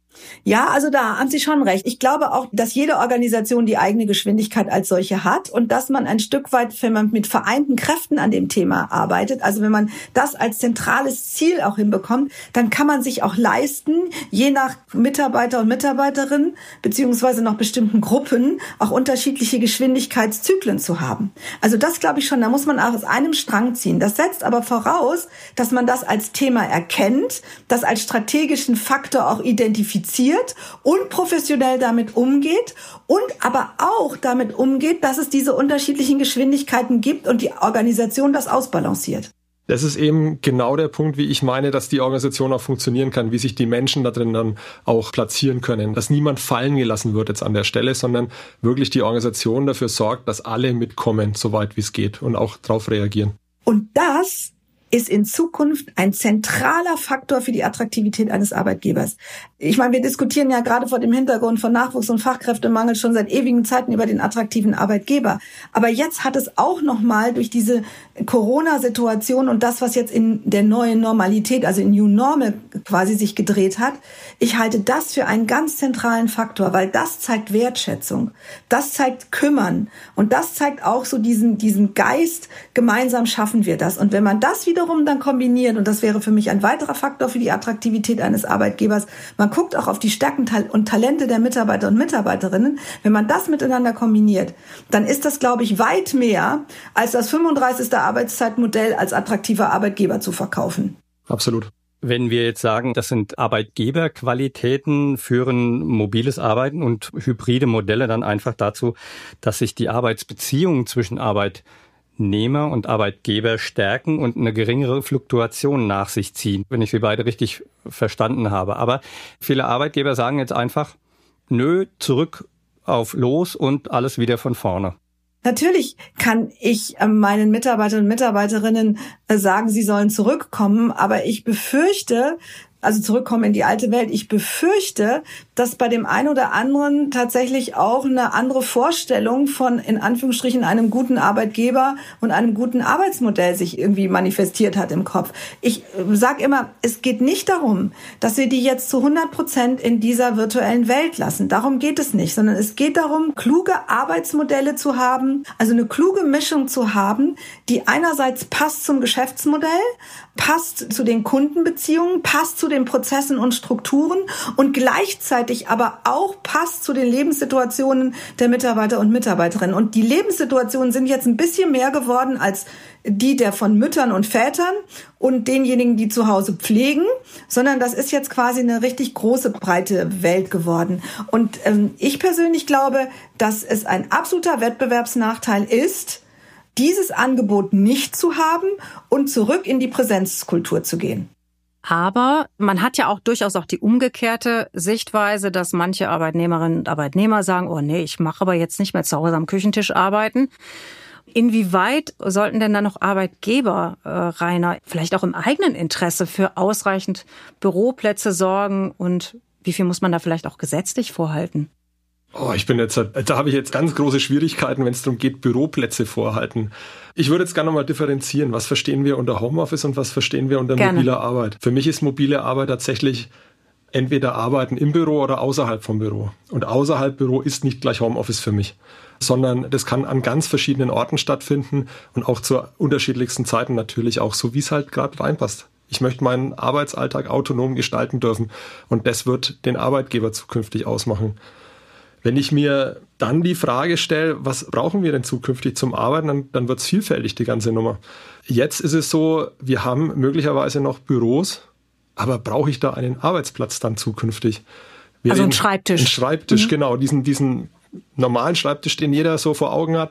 Ja, 0.44 0.68
also 0.68 0.90
da 0.90 1.18
haben 1.18 1.28
Sie 1.28 1.40
schon 1.40 1.62
recht. 1.62 1.87
Ich 1.87 1.99
glaube 1.99 2.32
auch, 2.32 2.46
dass 2.52 2.75
jede 2.75 2.99
Organisation 2.99 3.66
die 3.66 3.78
eigene 3.78 4.06
Geschwindigkeit 4.06 4.70
als 4.70 4.88
solche 4.88 5.25
hat 5.25 5.50
und 5.50 5.73
dass 5.73 5.88
man 5.88 6.06
ein 6.06 6.20
Stück 6.20 6.52
weit, 6.52 6.80
wenn 6.82 6.92
man 6.92 7.11
mit 7.11 7.26
vereinten 7.26 7.75
Kräften 7.75 8.18
an 8.18 8.30
dem 8.30 8.49
Thema 8.49 8.92
arbeitet, 8.92 9.42
also 9.42 9.61
wenn 9.61 9.73
man 9.73 9.90
das 10.14 10.35
als 10.37 10.58
zentrales 10.58 11.35
Ziel 11.35 11.61
auch 11.62 11.76
hinbekommt, 11.76 12.30
dann 12.52 12.70
kann 12.70 12.87
man 12.87 13.02
sich 13.02 13.23
auch 13.23 13.37
leisten, 13.37 13.94
je 14.30 14.50
nach 14.50 14.76
Mitarbeiter 14.92 15.61
und 15.61 15.68
Mitarbeiterin 15.68 16.54
beziehungsweise 16.80 17.42
noch 17.42 17.56
bestimmten 17.56 18.00
Gruppen 18.00 18.61
auch 18.78 18.92
unterschiedliche 18.92 19.58
Geschwindigkeitszyklen 19.58 20.78
zu 20.78 21.00
haben. 21.00 21.32
Also 21.61 21.76
das 21.76 22.00
glaube 22.00 22.20
ich 22.20 22.28
schon, 22.28 22.40
da 22.40 22.49
muss 22.49 22.66
man 22.66 22.78
auch 22.78 22.94
aus 22.94 23.04
einem 23.04 23.32
Strang 23.32 23.75
ziehen. 23.75 23.99
Das 23.99 24.16
setzt 24.16 24.44
aber 24.44 24.62
voraus, 24.62 25.28
dass 25.56 25.73
man 25.73 25.87
das 25.87 26.04
als 26.04 26.32
Thema 26.32 26.64
erkennt, 26.64 27.42
das 27.68 27.82
als 27.82 28.02
strategischen 28.02 28.76
Faktor 28.76 29.28
auch 29.28 29.40
identifiziert 29.40 30.06
kommuniziert 30.07 30.55
und 30.83 31.09
professionell 31.09 31.79
damit 31.79 32.17
umgeht 32.17 32.75
und 33.07 33.23
aber 33.41 33.75
auch 33.79 34.17
damit 34.17 34.55
umgeht, 34.55 35.03
dass 35.03 35.19
es 35.19 35.29
diese 35.29 35.55
unterschiedlichen 35.55 36.19
Geschwindigkeiten 36.19 37.01
gibt 37.01 37.27
und 37.27 37.43
die 37.43 37.53
Organisation 37.53 38.33
das 38.33 38.49
ausbalanciert. 38.49 39.31
Das 39.69 39.83
ist 39.83 39.97
eben 39.97 40.41
genau 40.43 40.77
der 40.77 40.87
Punkt, 40.87 41.17
wie 41.17 41.27
ich 41.27 41.43
meine, 41.43 41.73
dass 41.73 41.89
die 41.89 42.01
Organisation 42.01 42.53
auch 42.53 42.61
funktionieren 42.61 43.11
kann, 43.11 43.33
wie 43.33 43.39
sich 43.39 43.57
die 43.57 43.67
Menschen 43.67 44.05
da 44.05 44.13
drin 44.13 44.33
dann 44.33 44.59
auch 44.85 45.11
platzieren 45.11 45.61
können, 45.61 45.93
dass 45.93 46.09
niemand 46.09 46.39
fallen 46.39 46.77
gelassen 46.77 47.15
wird 47.15 47.31
jetzt 47.31 47.43
an 47.43 47.53
der 47.53 47.65
Stelle, 47.65 47.97
sondern 47.97 48.29
wirklich 48.63 48.91
die 48.91 49.03
Organisation 49.03 49.67
dafür 49.67 49.89
sorgt, 49.89 50.29
dass 50.29 50.41
alle 50.41 50.73
mitkommen, 50.73 51.35
soweit 51.35 51.77
wie 51.77 51.81
es 51.81 51.93
geht 51.93 52.23
und 52.23 52.37
auch 52.37 52.57
darauf 52.59 52.89
reagieren. 52.89 53.33
Und 53.65 53.89
das 53.95 54.53
ist 54.90 55.09
in 55.09 55.25
Zukunft 55.25 55.88
ein 55.96 56.12
zentraler 56.12 56.96
Faktor 56.96 57.40
für 57.40 57.51
die 57.51 57.64
Attraktivität 57.64 58.31
eines 58.31 58.53
Arbeitgebers. 58.53 59.16
Ich 59.59 59.79
meine, 59.79 59.92
wir 59.92 60.03
diskutieren 60.03 60.51
ja 60.51 60.61
gerade 60.61 60.87
vor 60.87 61.01
dem 61.01 61.12
Hintergrund 61.12 61.59
von 61.59 61.72
Nachwuchs- 61.72 62.09
und 62.09 62.20
Fachkräftemangel 62.20 62.94
schon 62.94 63.12
seit 63.12 63.31
ewigen 63.33 63.64
Zeiten 63.64 63.92
über 63.92 64.07
den 64.07 64.20
attraktiven 64.20 64.75
Arbeitgeber. 64.75 65.40
Aber 65.72 65.88
jetzt 65.88 66.22
hat 66.25 66.37
es 66.37 66.57
auch 66.57 66.83
nochmal 66.83 67.33
durch 67.33 67.51
diese 67.51 67.83
Corona-Situation 68.27 69.49
und 69.49 69.62
das, 69.62 69.81
was 69.81 69.96
jetzt 69.96 70.12
in 70.12 70.49
der 70.49 70.62
neuen 70.62 71.01
Normalität, 71.01 71.64
also 71.64 71.81
in 71.81 71.90
New 71.90 72.07
Normal 72.07 72.55
quasi 72.85 73.16
sich 73.16 73.35
gedreht 73.35 73.81
hat, 73.81 73.94
ich 74.38 74.57
halte 74.57 74.81
das 74.81 75.14
für 75.14 75.27
einen 75.27 75.49
ganz 75.49 75.79
zentralen 75.79 76.29
Faktor, 76.29 76.72
weil 76.72 76.88
das 76.88 77.18
zeigt 77.18 77.53
Wertschätzung, 77.53 78.31
das 78.68 78.92
zeigt 78.92 79.33
Kümmern 79.33 79.88
und 80.14 80.33
das 80.33 80.55
zeigt 80.55 80.85
auch 80.85 81.07
so 81.07 81.18
diesen, 81.18 81.59
diesen 81.59 81.94
Geist, 81.94 82.49
gemeinsam 82.75 83.27
schaffen 83.27 83.66
wir 83.66 83.77
das. 83.77 83.99
Und 83.99 84.12
wenn 84.12 84.22
man 84.22 84.38
das 84.38 84.66
wiederum 84.77 85.07
dann 85.07 85.21
kombiniert, 85.21 85.79
und 85.79 85.89
das 85.89 86.03
wäre 86.03 86.21
für 86.21 86.31
mich 86.31 86.51
ein 86.51 86.62
weiterer 86.62 86.95
Faktor 86.95 87.31
für 87.31 87.39
die 87.39 87.51
Attraktivität 87.51 88.21
eines 88.21 88.45
Arbeitgebers, 88.45 89.07
man 89.39 89.51
guckt 89.51 89.75
auch 89.75 89.89
auf 89.89 89.99
die 89.99 90.11
Stärken 90.11 90.47
und 90.69 90.87
Talente 90.87 91.27
der 91.27 91.39
Mitarbeiter 91.39 91.89
und 91.89 91.97
Mitarbeiterinnen. 91.97 92.79
Wenn 93.03 93.12
man 93.12 93.27
das 93.27 93.49
miteinander 93.49 93.95
kombiniert, 93.95 94.53
dann 94.91 95.07
ist 95.07 95.25
das, 95.25 95.39
glaube 95.39 95.62
ich, 95.62 95.79
weit 95.79 96.12
mehr 96.12 96.61
als 96.93 97.12
das 97.12 97.31
35. 97.31 97.95
Arbeitszeitmodell 97.95 98.93
als 98.93 99.15
attraktiver 99.15 99.73
Arbeitgeber 99.73 100.21
zu 100.21 100.31
verkaufen. 100.31 100.97
Absolut. 101.27 101.71
Wenn 102.03 102.29
wir 102.29 102.45
jetzt 102.45 102.61
sagen, 102.61 102.93
das 102.93 103.09
sind 103.09 103.39
Arbeitgeberqualitäten, 103.39 105.17
führen 105.17 105.79
mobiles 105.79 106.39
Arbeiten 106.39 106.83
und 106.83 107.11
hybride 107.17 107.67
Modelle 107.67 108.07
dann 108.07 108.23
einfach 108.23 108.53
dazu, 108.53 108.95
dass 109.41 109.59
sich 109.59 109.75
die 109.75 109.89
Arbeitsbeziehungen 109.89 110.87
zwischen 110.87 111.19
Arbeit 111.19 111.65
Arbeitnehmer 112.16 112.70
und 112.70 112.87
Arbeitgeber 112.87 113.59
stärken 113.59 114.18
und 114.18 114.37
eine 114.37 114.52
geringere 114.52 115.02
Fluktuation 115.02 115.87
nach 115.87 116.09
sich 116.09 116.35
ziehen, 116.35 116.64
wenn 116.70 116.81
ich 116.81 116.90
Sie 116.90 116.98
beide 116.98 117.26
richtig 117.26 117.62
verstanden 117.87 118.50
habe. 118.50 118.76
Aber 118.76 119.00
viele 119.40 119.66
Arbeitgeber 119.66 120.14
sagen 120.14 120.38
jetzt 120.38 120.52
einfach, 120.52 120.96
nö, 121.48 121.87
zurück 121.98 122.48
auf 122.85 123.12
los 123.12 123.55
und 123.55 123.90
alles 123.90 124.18
wieder 124.18 124.38
von 124.38 124.55
vorne. 124.55 124.94
Natürlich 125.44 125.96
kann 126.18 126.50
ich 126.59 126.98
äh, 126.98 127.07
meinen 127.07 127.50
Mitarbeitern 127.50 128.00
und 128.00 128.09
Mitarbeiterinnen 128.09 128.98
sagen, 129.29 129.68
sie 129.68 129.83
sollen 129.83 130.11
zurückkommen, 130.11 130.90
aber 130.90 131.24
ich 131.24 131.44
befürchte, 131.44 132.38
also 132.87 133.03
zurückkommen 133.03 133.44
in 133.44 133.53
die 133.53 133.64
alte 133.64 133.90
Welt. 133.90 134.11
Ich 134.12 134.29
befürchte, 134.29 135.22
dass 135.57 135.75
bei 135.75 135.88
dem 135.88 136.07
einen 136.07 136.29
oder 136.29 136.53
anderen 136.53 137.11
tatsächlich 137.11 137.75
auch 137.75 138.05
eine 138.05 138.33
andere 138.33 138.62
Vorstellung 138.62 139.49
von, 139.49 139.81
in 139.81 139.99
Anführungsstrichen, 139.99 140.62
einem 140.62 140.90
guten 140.90 141.18
Arbeitgeber 141.18 141.96
und 142.20 142.31
einem 142.31 142.55
guten 142.55 142.83
Arbeitsmodell 142.83 143.57
sich 143.57 143.79
irgendwie 143.79 144.07
manifestiert 144.07 144.77
hat 144.77 144.92
im 144.92 145.03
Kopf. 145.05 145.33
Ich 145.61 145.83
sage 146.12 146.44
immer, 146.44 146.70
es 146.81 147.03
geht 147.03 147.20
nicht 147.20 147.49
darum, 147.49 147.90
dass 148.20 148.37
wir 148.37 148.49
die 148.49 148.62
jetzt 148.62 148.88
zu 148.88 148.99
100 148.99 149.33
Prozent 149.33 149.81
in 149.81 149.99
dieser 149.99 150.37
virtuellen 150.37 150.87
Welt 150.87 151.18
lassen. 151.18 151.49
Darum 151.49 151.81
geht 151.81 151.99
es 151.99 152.14
nicht, 152.14 152.35
sondern 152.35 152.55
es 152.55 152.77
geht 152.77 152.96
darum, 152.96 153.35
kluge 153.35 153.72
Arbeitsmodelle 153.88 154.77
zu 154.77 154.96
haben, 154.96 155.42
also 155.59 155.72
eine 155.72 155.87
kluge 155.87 156.22
Mischung 156.22 156.68
zu 156.68 156.94
haben, 156.94 157.35
die 157.68 157.88
einerseits 157.88 158.44
passt 158.44 158.85
zum 158.85 159.01
Geschäftsmodell, 159.01 159.70
passt 160.37 160.92
zu 160.92 161.03
den 161.03 161.25
Kundenbeziehungen, 161.25 162.22
passt 162.22 162.59
zu 162.59 162.68
den 162.68 162.76
Prozessen 162.85 163.39
und 163.39 163.55
Strukturen 163.55 164.19
und 164.57 164.73
gleichzeitig 164.73 165.69
aber 165.69 165.99
auch 166.05 166.43
passt 166.43 166.85
zu 166.85 166.93
den 166.93 167.07
Lebenssituationen 167.07 168.15
der 168.39 168.49
Mitarbeiter 168.49 169.01
und 169.01 169.11
Mitarbeiterinnen. 169.11 169.75
Und 169.75 169.95
die 169.95 170.03
Lebenssituationen 170.03 170.93
sind 170.93 171.07
jetzt 171.07 171.27
ein 171.27 171.37
bisschen 171.37 171.73
mehr 171.73 171.91
geworden 171.91 172.37
als 172.37 172.67
die 173.05 173.37
der 173.37 173.53
von 173.53 173.79
Müttern 173.79 174.12
und 174.12 174.27
Vätern 174.27 174.75
und 175.19 175.49
denjenigen, 175.49 175.97
die 175.97 176.09
zu 176.09 176.27
Hause 176.27 176.55
pflegen, 176.55 177.05
sondern 177.49 177.79
das 177.79 177.95
ist 177.95 178.11
jetzt 178.11 178.31
quasi 178.31 178.61
eine 178.61 178.83
richtig 178.83 179.15
große, 179.15 179.51
breite 179.51 180.23
Welt 180.23 180.51
geworden. 180.51 181.03
Und 181.31 181.61
ähm, 181.65 181.95
ich 181.99 182.19
persönlich 182.19 182.67
glaube, 182.67 183.09
dass 183.39 183.62
es 183.62 183.87
ein 183.87 184.11
absoluter 184.11 184.61
Wettbewerbsnachteil 184.61 185.65
ist, 185.65 186.23
dieses 186.79 187.11
Angebot 187.11 187.73
nicht 187.73 188.17
zu 188.17 188.37
haben 188.37 188.69
und 189.09 189.29
zurück 189.29 189.67
in 189.67 189.81
die 189.81 189.89
Präsenzkultur 189.89 190.83
zu 190.83 190.99
gehen. 190.99 191.29
Aber 191.88 192.49
man 192.59 192.83
hat 192.83 192.99
ja 192.99 193.07
auch 193.07 193.20
durchaus 193.20 193.55
auch 193.55 193.64
die 193.64 193.79
umgekehrte 193.79 194.68
Sichtweise, 194.72 195.53
dass 195.53 195.72
manche 195.72 196.09
Arbeitnehmerinnen 196.09 196.79
und 196.79 196.88
Arbeitnehmer 196.88 197.44
sagen, 197.44 197.68
oh 197.68 197.81
nee, 197.81 198.03
ich 198.03 198.18
mache 198.18 198.40
aber 198.40 198.55
jetzt 198.55 198.81
nicht 198.81 198.92
mehr 198.92 199.05
zu 199.05 199.16
Hause 199.16 199.37
am 199.37 199.46
Küchentisch 199.46 199.94
arbeiten. 199.94 200.49
Inwieweit 201.33 202.14
sollten 202.18 202.59
denn 202.59 202.72
dann 202.72 202.83
noch 202.83 203.01
Arbeitgeber, 203.01 203.99
äh, 204.03 204.09
Rainer, 204.09 204.79
vielleicht 204.85 205.14
auch 205.14 205.22
im 205.22 205.37
eigenen 205.37 205.77
Interesse 205.77 206.27
für 206.27 206.57
ausreichend 206.57 207.25
Büroplätze 207.61 208.33
sorgen 208.33 208.92
und 208.96 209.37
wie 209.62 209.72
viel 209.72 209.85
muss 209.85 210.01
man 210.01 210.11
da 210.11 210.18
vielleicht 210.18 210.46
auch 210.46 210.59
gesetzlich 210.59 211.12
vorhalten? 211.12 211.70
Oh, 212.38 212.53
ich 212.55 212.66
bin 212.66 212.79
jetzt, 212.79 212.96
da 212.96 213.37
habe 213.37 213.49
ich 213.49 213.55
jetzt 213.55 213.72
ganz 213.72 213.94
große 213.94 214.20
Schwierigkeiten, 214.20 214.85
wenn 214.85 214.92
es 214.92 215.03
darum 215.03 215.18
geht, 215.18 215.40
Büroplätze 215.40 216.05
vorhalten. 216.05 216.70
Ich 217.14 217.31
würde 217.31 217.44
jetzt 217.44 217.55
gerne 217.55 217.68
nochmal 217.68 217.87
differenzieren. 217.87 218.53
Was 218.53 218.66
verstehen 218.66 219.05
wir 219.05 219.16
unter 219.16 219.40
Homeoffice 219.40 219.85
und 219.85 219.96
was 219.96 220.11
verstehen 220.11 220.51
wir 220.51 220.61
unter 220.61 220.77
Gerne. 220.77 220.94
mobiler 220.94 221.20
Arbeit? 221.20 221.57
Für 221.61 221.70
mich 221.70 221.87
ist 221.87 222.03
mobile 222.03 222.42
Arbeit 222.42 222.68
tatsächlich 222.68 223.31
entweder 223.92 224.35
Arbeiten 224.35 224.77
im 224.77 224.92
Büro 224.92 225.22
oder 225.22 225.40
außerhalb 225.40 225.83
vom 225.83 225.99
Büro. 225.99 226.31
Und 226.51 226.66
außerhalb 226.66 227.16
Büro 227.16 227.40
ist 227.40 227.64
nicht 227.64 227.81
gleich 227.81 228.01
Homeoffice 228.01 228.40
für 228.40 228.53
mich, 228.53 228.77
sondern 229.20 229.70
das 229.70 229.87
kann 229.87 230.05
an 230.05 230.20
ganz 230.20 230.46
verschiedenen 230.46 230.90
Orten 230.90 231.16
stattfinden 231.16 231.88
und 232.14 232.29
auch 232.29 232.40
zu 232.40 232.62
unterschiedlichsten 232.77 233.46
Zeiten 233.46 233.75
natürlich 233.75 234.20
auch 234.20 234.35
so, 234.35 234.53
wie 234.53 234.59
es 234.59 234.70
halt 234.70 234.92
gerade 234.92 235.18
reinpasst. 235.18 235.68
Ich 235.88 236.01
möchte 236.01 236.25
meinen 236.25 236.53
Arbeitsalltag 236.53 237.31
autonom 237.31 237.77
gestalten 237.77 238.20
dürfen 238.20 238.51
und 238.88 239.07
das 239.07 239.25
wird 239.25 239.64
den 239.64 239.77
Arbeitgeber 239.77 240.33
zukünftig 240.33 240.87
ausmachen. 240.87 241.37
Wenn 242.27 242.37
ich 242.37 242.51
mir 242.51 243.03
dann 243.19 243.43
die 243.43 243.55
Frage 243.55 243.97
stelle, 243.97 244.45
was 244.45 244.65
brauchen 244.65 245.05
wir 245.05 245.12
denn 245.12 245.23
zukünftig 245.23 245.77
zum 245.77 245.95
Arbeiten, 245.95 246.27
dann, 246.27 246.51
dann 246.51 246.67
wird 246.67 246.81
es 246.81 246.87
vielfältig, 246.87 247.37
die 247.37 247.45
ganze 247.45 247.71
Nummer. 247.71 248.01
Jetzt 248.47 248.81
ist 248.81 248.95
es 248.95 249.11
so, 249.11 249.53
wir 249.61 249.85
haben 249.85 250.12
möglicherweise 250.19 250.81
noch 250.81 250.99
Büros, 250.99 251.62
aber 252.17 252.41
brauche 252.41 252.69
ich 252.69 252.81
da 252.81 252.91
einen 252.91 253.21
Arbeitsplatz 253.21 253.79
dann 253.79 253.97
zukünftig? 253.97 254.65
Wir 255.23 255.31
also 255.31 255.45
ein 255.45 255.53
Schreibtisch. 255.53 256.01
Ein 256.01 256.07
Schreibtisch, 256.09 256.65
mhm. 256.65 256.71
genau. 256.71 256.97
Diesen, 256.97 257.23
diesen 257.23 257.71
normalen 258.17 258.57
Schreibtisch, 258.57 258.97
den 258.97 259.12
jeder 259.12 259.39
so 259.39 259.55
vor 259.55 259.73
Augen 259.73 259.97
hat, 259.97 260.11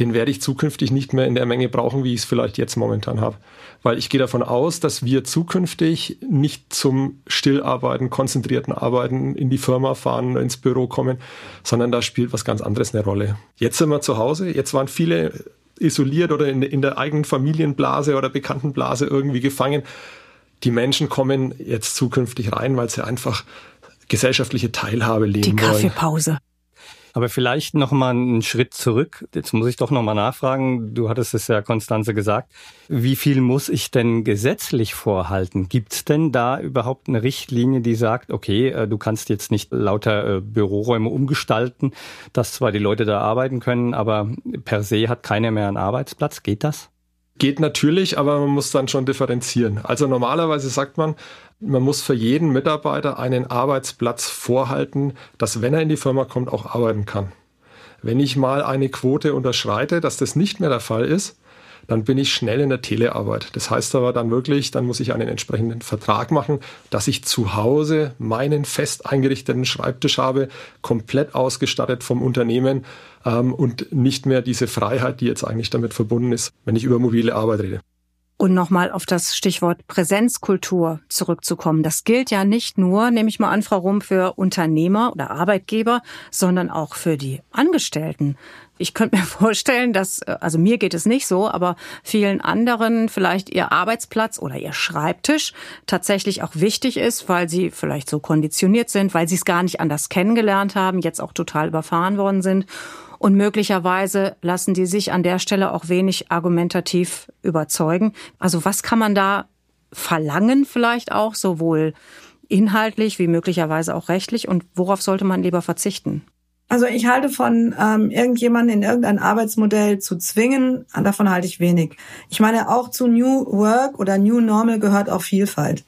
den 0.00 0.14
werde 0.14 0.30
ich 0.30 0.40
zukünftig 0.40 0.90
nicht 0.90 1.12
mehr 1.12 1.26
in 1.26 1.34
der 1.34 1.44
Menge 1.44 1.68
brauchen, 1.68 2.04
wie 2.04 2.14
ich 2.14 2.20
es 2.20 2.24
vielleicht 2.24 2.56
jetzt 2.56 2.76
momentan 2.76 3.20
habe. 3.20 3.36
Weil 3.82 3.98
ich 3.98 4.08
gehe 4.08 4.18
davon 4.18 4.42
aus, 4.42 4.80
dass 4.80 5.04
wir 5.04 5.24
zukünftig 5.24 6.18
nicht 6.28 6.72
zum 6.72 7.20
Stillarbeiten, 7.26 8.08
konzentrierten 8.08 8.72
Arbeiten 8.72 9.34
in 9.34 9.50
die 9.50 9.58
Firma 9.58 9.94
fahren, 9.94 10.36
ins 10.36 10.56
Büro 10.56 10.86
kommen, 10.86 11.18
sondern 11.62 11.92
da 11.92 12.00
spielt 12.00 12.32
was 12.32 12.44
ganz 12.44 12.62
anderes 12.62 12.94
eine 12.94 13.04
Rolle. 13.04 13.36
Jetzt 13.56 13.76
sind 13.76 13.90
wir 13.90 14.00
zu 14.00 14.16
Hause, 14.16 14.50
jetzt 14.50 14.72
waren 14.72 14.88
viele 14.88 15.44
isoliert 15.78 16.32
oder 16.32 16.48
in, 16.48 16.62
in 16.62 16.82
der 16.82 16.98
eigenen 16.98 17.24
Familienblase 17.24 18.16
oder 18.16 18.30
Bekanntenblase 18.30 19.06
irgendwie 19.06 19.40
gefangen. 19.40 19.82
Die 20.64 20.70
Menschen 20.70 21.08
kommen 21.08 21.54
jetzt 21.58 21.96
zukünftig 21.96 22.52
rein, 22.52 22.76
weil 22.76 22.88
sie 22.88 23.04
einfach 23.04 23.44
gesellschaftliche 24.08 24.72
Teilhabe 24.72 25.26
leben 25.26 25.42
Die 25.42 25.56
Kaffeepause. 25.56 26.32
Wollen. 26.32 26.49
Aber 27.12 27.28
vielleicht 27.28 27.74
noch 27.74 27.92
mal 27.92 28.10
einen 28.10 28.42
Schritt 28.42 28.74
zurück. 28.74 29.26
Jetzt 29.34 29.52
muss 29.52 29.68
ich 29.68 29.76
doch 29.76 29.90
noch 29.90 30.02
mal 30.02 30.14
nachfragen. 30.14 30.94
Du 30.94 31.08
hattest 31.08 31.34
es 31.34 31.48
ja, 31.48 31.62
Konstanze, 31.62 32.14
gesagt. 32.14 32.52
Wie 32.88 33.16
viel 33.16 33.40
muss 33.40 33.68
ich 33.68 33.90
denn 33.90 34.24
gesetzlich 34.24 34.94
vorhalten? 34.94 35.68
Gibt 35.68 35.92
es 35.92 36.04
denn 36.04 36.32
da 36.32 36.60
überhaupt 36.60 37.08
eine 37.08 37.22
Richtlinie, 37.22 37.80
die 37.80 37.94
sagt, 37.94 38.30
okay, 38.30 38.68
äh, 38.68 38.88
du 38.88 38.98
kannst 38.98 39.28
jetzt 39.28 39.50
nicht 39.50 39.72
lauter 39.72 40.36
äh, 40.36 40.40
Büroräume 40.40 41.08
umgestalten, 41.08 41.92
dass 42.32 42.52
zwar 42.52 42.72
die 42.72 42.78
Leute 42.78 43.04
da 43.04 43.20
arbeiten 43.20 43.60
können, 43.60 43.94
aber 43.94 44.28
per 44.64 44.82
se 44.82 45.08
hat 45.08 45.22
keiner 45.22 45.50
mehr 45.50 45.68
einen 45.68 45.76
Arbeitsplatz? 45.76 46.42
Geht 46.42 46.64
das? 46.64 46.90
Geht 47.38 47.58
natürlich, 47.58 48.18
aber 48.18 48.38
man 48.38 48.50
muss 48.50 48.70
dann 48.70 48.86
schon 48.86 49.06
differenzieren. 49.06 49.80
Also 49.82 50.06
normalerweise 50.06 50.68
sagt 50.68 50.98
man, 50.98 51.14
man 51.60 51.82
muss 51.82 52.02
für 52.02 52.14
jeden 52.14 52.50
Mitarbeiter 52.50 53.18
einen 53.18 53.50
Arbeitsplatz 53.50 54.28
vorhalten, 54.28 55.14
dass 55.38 55.62
wenn 55.62 55.74
er 55.74 55.82
in 55.82 55.88
die 55.88 55.96
Firma 55.96 56.24
kommt, 56.24 56.52
auch 56.52 56.66
arbeiten 56.74 57.04
kann. 57.04 57.32
Wenn 58.02 58.18
ich 58.18 58.36
mal 58.36 58.62
eine 58.62 58.88
Quote 58.88 59.34
unterschreite, 59.34 60.00
dass 60.00 60.16
das 60.16 60.36
nicht 60.36 60.58
mehr 60.58 60.70
der 60.70 60.80
Fall 60.80 61.04
ist, 61.04 61.36
dann 61.86 62.04
bin 62.04 62.18
ich 62.18 62.32
schnell 62.32 62.60
in 62.60 62.68
der 62.68 62.82
Telearbeit. 62.82 63.48
Das 63.54 63.70
heißt 63.70 63.94
aber 63.94 64.12
dann 64.12 64.30
wirklich, 64.30 64.70
dann 64.70 64.86
muss 64.86 65.00
ich 65.00 65.12
einen 65.12 65.28
entsprechenden 65.28 65.82
Vertrag 65.82 66.30
machen, 66.30 66.60
dass 66.88 67.08
ich 67.08 67.24
zu 67.24 67.54
Hause 67.54 68.14
meinen 68.18 68.64
fest 68.64 69.06
eingerichteten 69.06 69.64
Schreibtisch 69.64 70.18
habe, 70.18 70.48
komplett 70.82 71.34
ausgestattet 71.34 72.04
vom 72.04 72.22
Unternehmen 72.22 72.84
ähm, 73.26 73.52
und 73.52 73.92
nicht 73.92 74.24
mehr 74.24 74.40
diese 74.40 74.66
Freiheit, 74.66 75.20
die 75.20 75.26
jetzt 75.26 75.44
eigentlich 75.44 75.70
damit 75.70 75.92
verbunden 75.92 76.32
ist, 76.32 76.52
wenn 76.64 76.76
ich 76.76 76.84
über 76.84 76.98
mobile 76.98 77.34
Arbeit 77.34 77.60
rede. 77.60 77.80
Und 78.40 78.54
nochmal 78.54 78.90
auf 78.90 79.04
das 79.04 79.36
Stichwort 79.36 79.86
Präsenzkultur 79.86 81.00
zurückzukommen. 81.10 81.82
Das 81.82 82.04
gilt 82.04 82.30
ja 82.30 82.46
nicht 82.46 82.78
nur, 82.78 83.10
nehme 83.10 83.28
ich 83.28 83.38
mal 83.38 83.50
an, 83.50 83.62
Frau 83.62 83.76
Rum, 83.76 84.00
für 84.00 84.32
Unternehmer 84.38 85.12
oder 85.12 85.30
Arbeitgeber, 85.30 86.00
sondern 86.30 86.70
auch 86.70 86.94
für 86.94 87.18
die 87.18 87.42
Angestellten. 87.52 88.38
Ich 88.78 88.94
könnte 88.94 89.18
mir 89.18 89.22
vorstellen, 89.26 89.92
dass, 89.92 90.20
äh, 90.22 90.38
also 90.40 90.56
mir 90.56 90.78
geht 90.78 90.94
es 90.94 91.04
nicht 91.04 91.26
so, 91.26 91.50
aber 91.50 91.76
vielen 92.02 92.40
anderen 92.40 93.10
vielleicht 93.10 93.50
ihr 93.50 93.72
Arbeitsplatz 93.72 94.38
oder 94.38 94.56
ihr 94.56 94.72
Schreibtisch 94.72 95.52
tatsächlich 95.84 96.42
auch 96.42 96.52
wichtig 96.54 96.96
ist, 96.96 97.28
weil 97.28 97.46
sie 97.46 97.70
vielleicht 97.70 98.08
so 98.08 98.20
konditioniert 98.20 98.88
sind, 98.88 99.12
weil 99.12 99.28
sie 99.28 99.34
es 99.34 99.44
gar 99.44 99.62
nicht 99.62 99.80
anders 99.80 100.08
kennengelernt 100.08 100.76
haben, 100.76 101.00
jetzt 101.00 101.20
auch 101.20 101.34
total 101.34 101.68
überfahren 101.68 102.16
worden 102.16 102.40
sind. 102.40 102.64
Und 103.20 103.34
möglicherweise 103.34 104.36
lassen 104.40 104.72
die 104.72 104.86
sich 104.86 105.12
an 105.12 105.22
der 105.22 105.38
Stelle 105.38 105.74
auch 105.74 105.90
wenig 105.90 106.32
argumentativ 106.32 107.30
überzeugen. 107.42 108.14
Also 108.38 108.64
was 108.64 108.82
kann 108.82 108.98
man 108.98 109.14
da 109.14 109.44
verlangen 109.92 110.64
vielleicht 110.64 111.12
auch, 111.12 111.34
sowohl 111.34 111.92
inhaltlich 112.48 113.18
wie 113.18 113.26
möglicherweise 113.26 113.94
auch 113.94 114.08
rechtlich? 114.08 114.48
Und 114.48 114.64
worauf 114.74 115.02
sollte 115.02 115.26
man 115.26 115.42
lieber 115.42 115.60
verzichten? 115.60 116.22
Also 116.70 116.86
ich 116.86 117.04
halte 117.04 117.28
von 117.28 117.74
ähm, 117.78 118.10
irgendjemanden 118.10 118.76
in 118.76 118.82
irgendein 118.82 119.18
Arbeitsmodell 119.18 119.98
zu 119.98 120.16
zwingen, 120.16 120.86
davon 120.94 121.28
halte 121.28 121.46
ich 121.46 121.60
wenig. 121.60 121.98
Ich 122.30 122.40
meine, 122.40 122.70
auch 122.70 122.88
zu 122.88 123.06
New 123.06 123.44
Work 123.52 123.98
oder 123.98 124.16
New 124.16 124.40
Normal 124.40 124.80
gehört 124.80 125.10
auch 125.10 125.20
Vielfalt. 125.20 125.84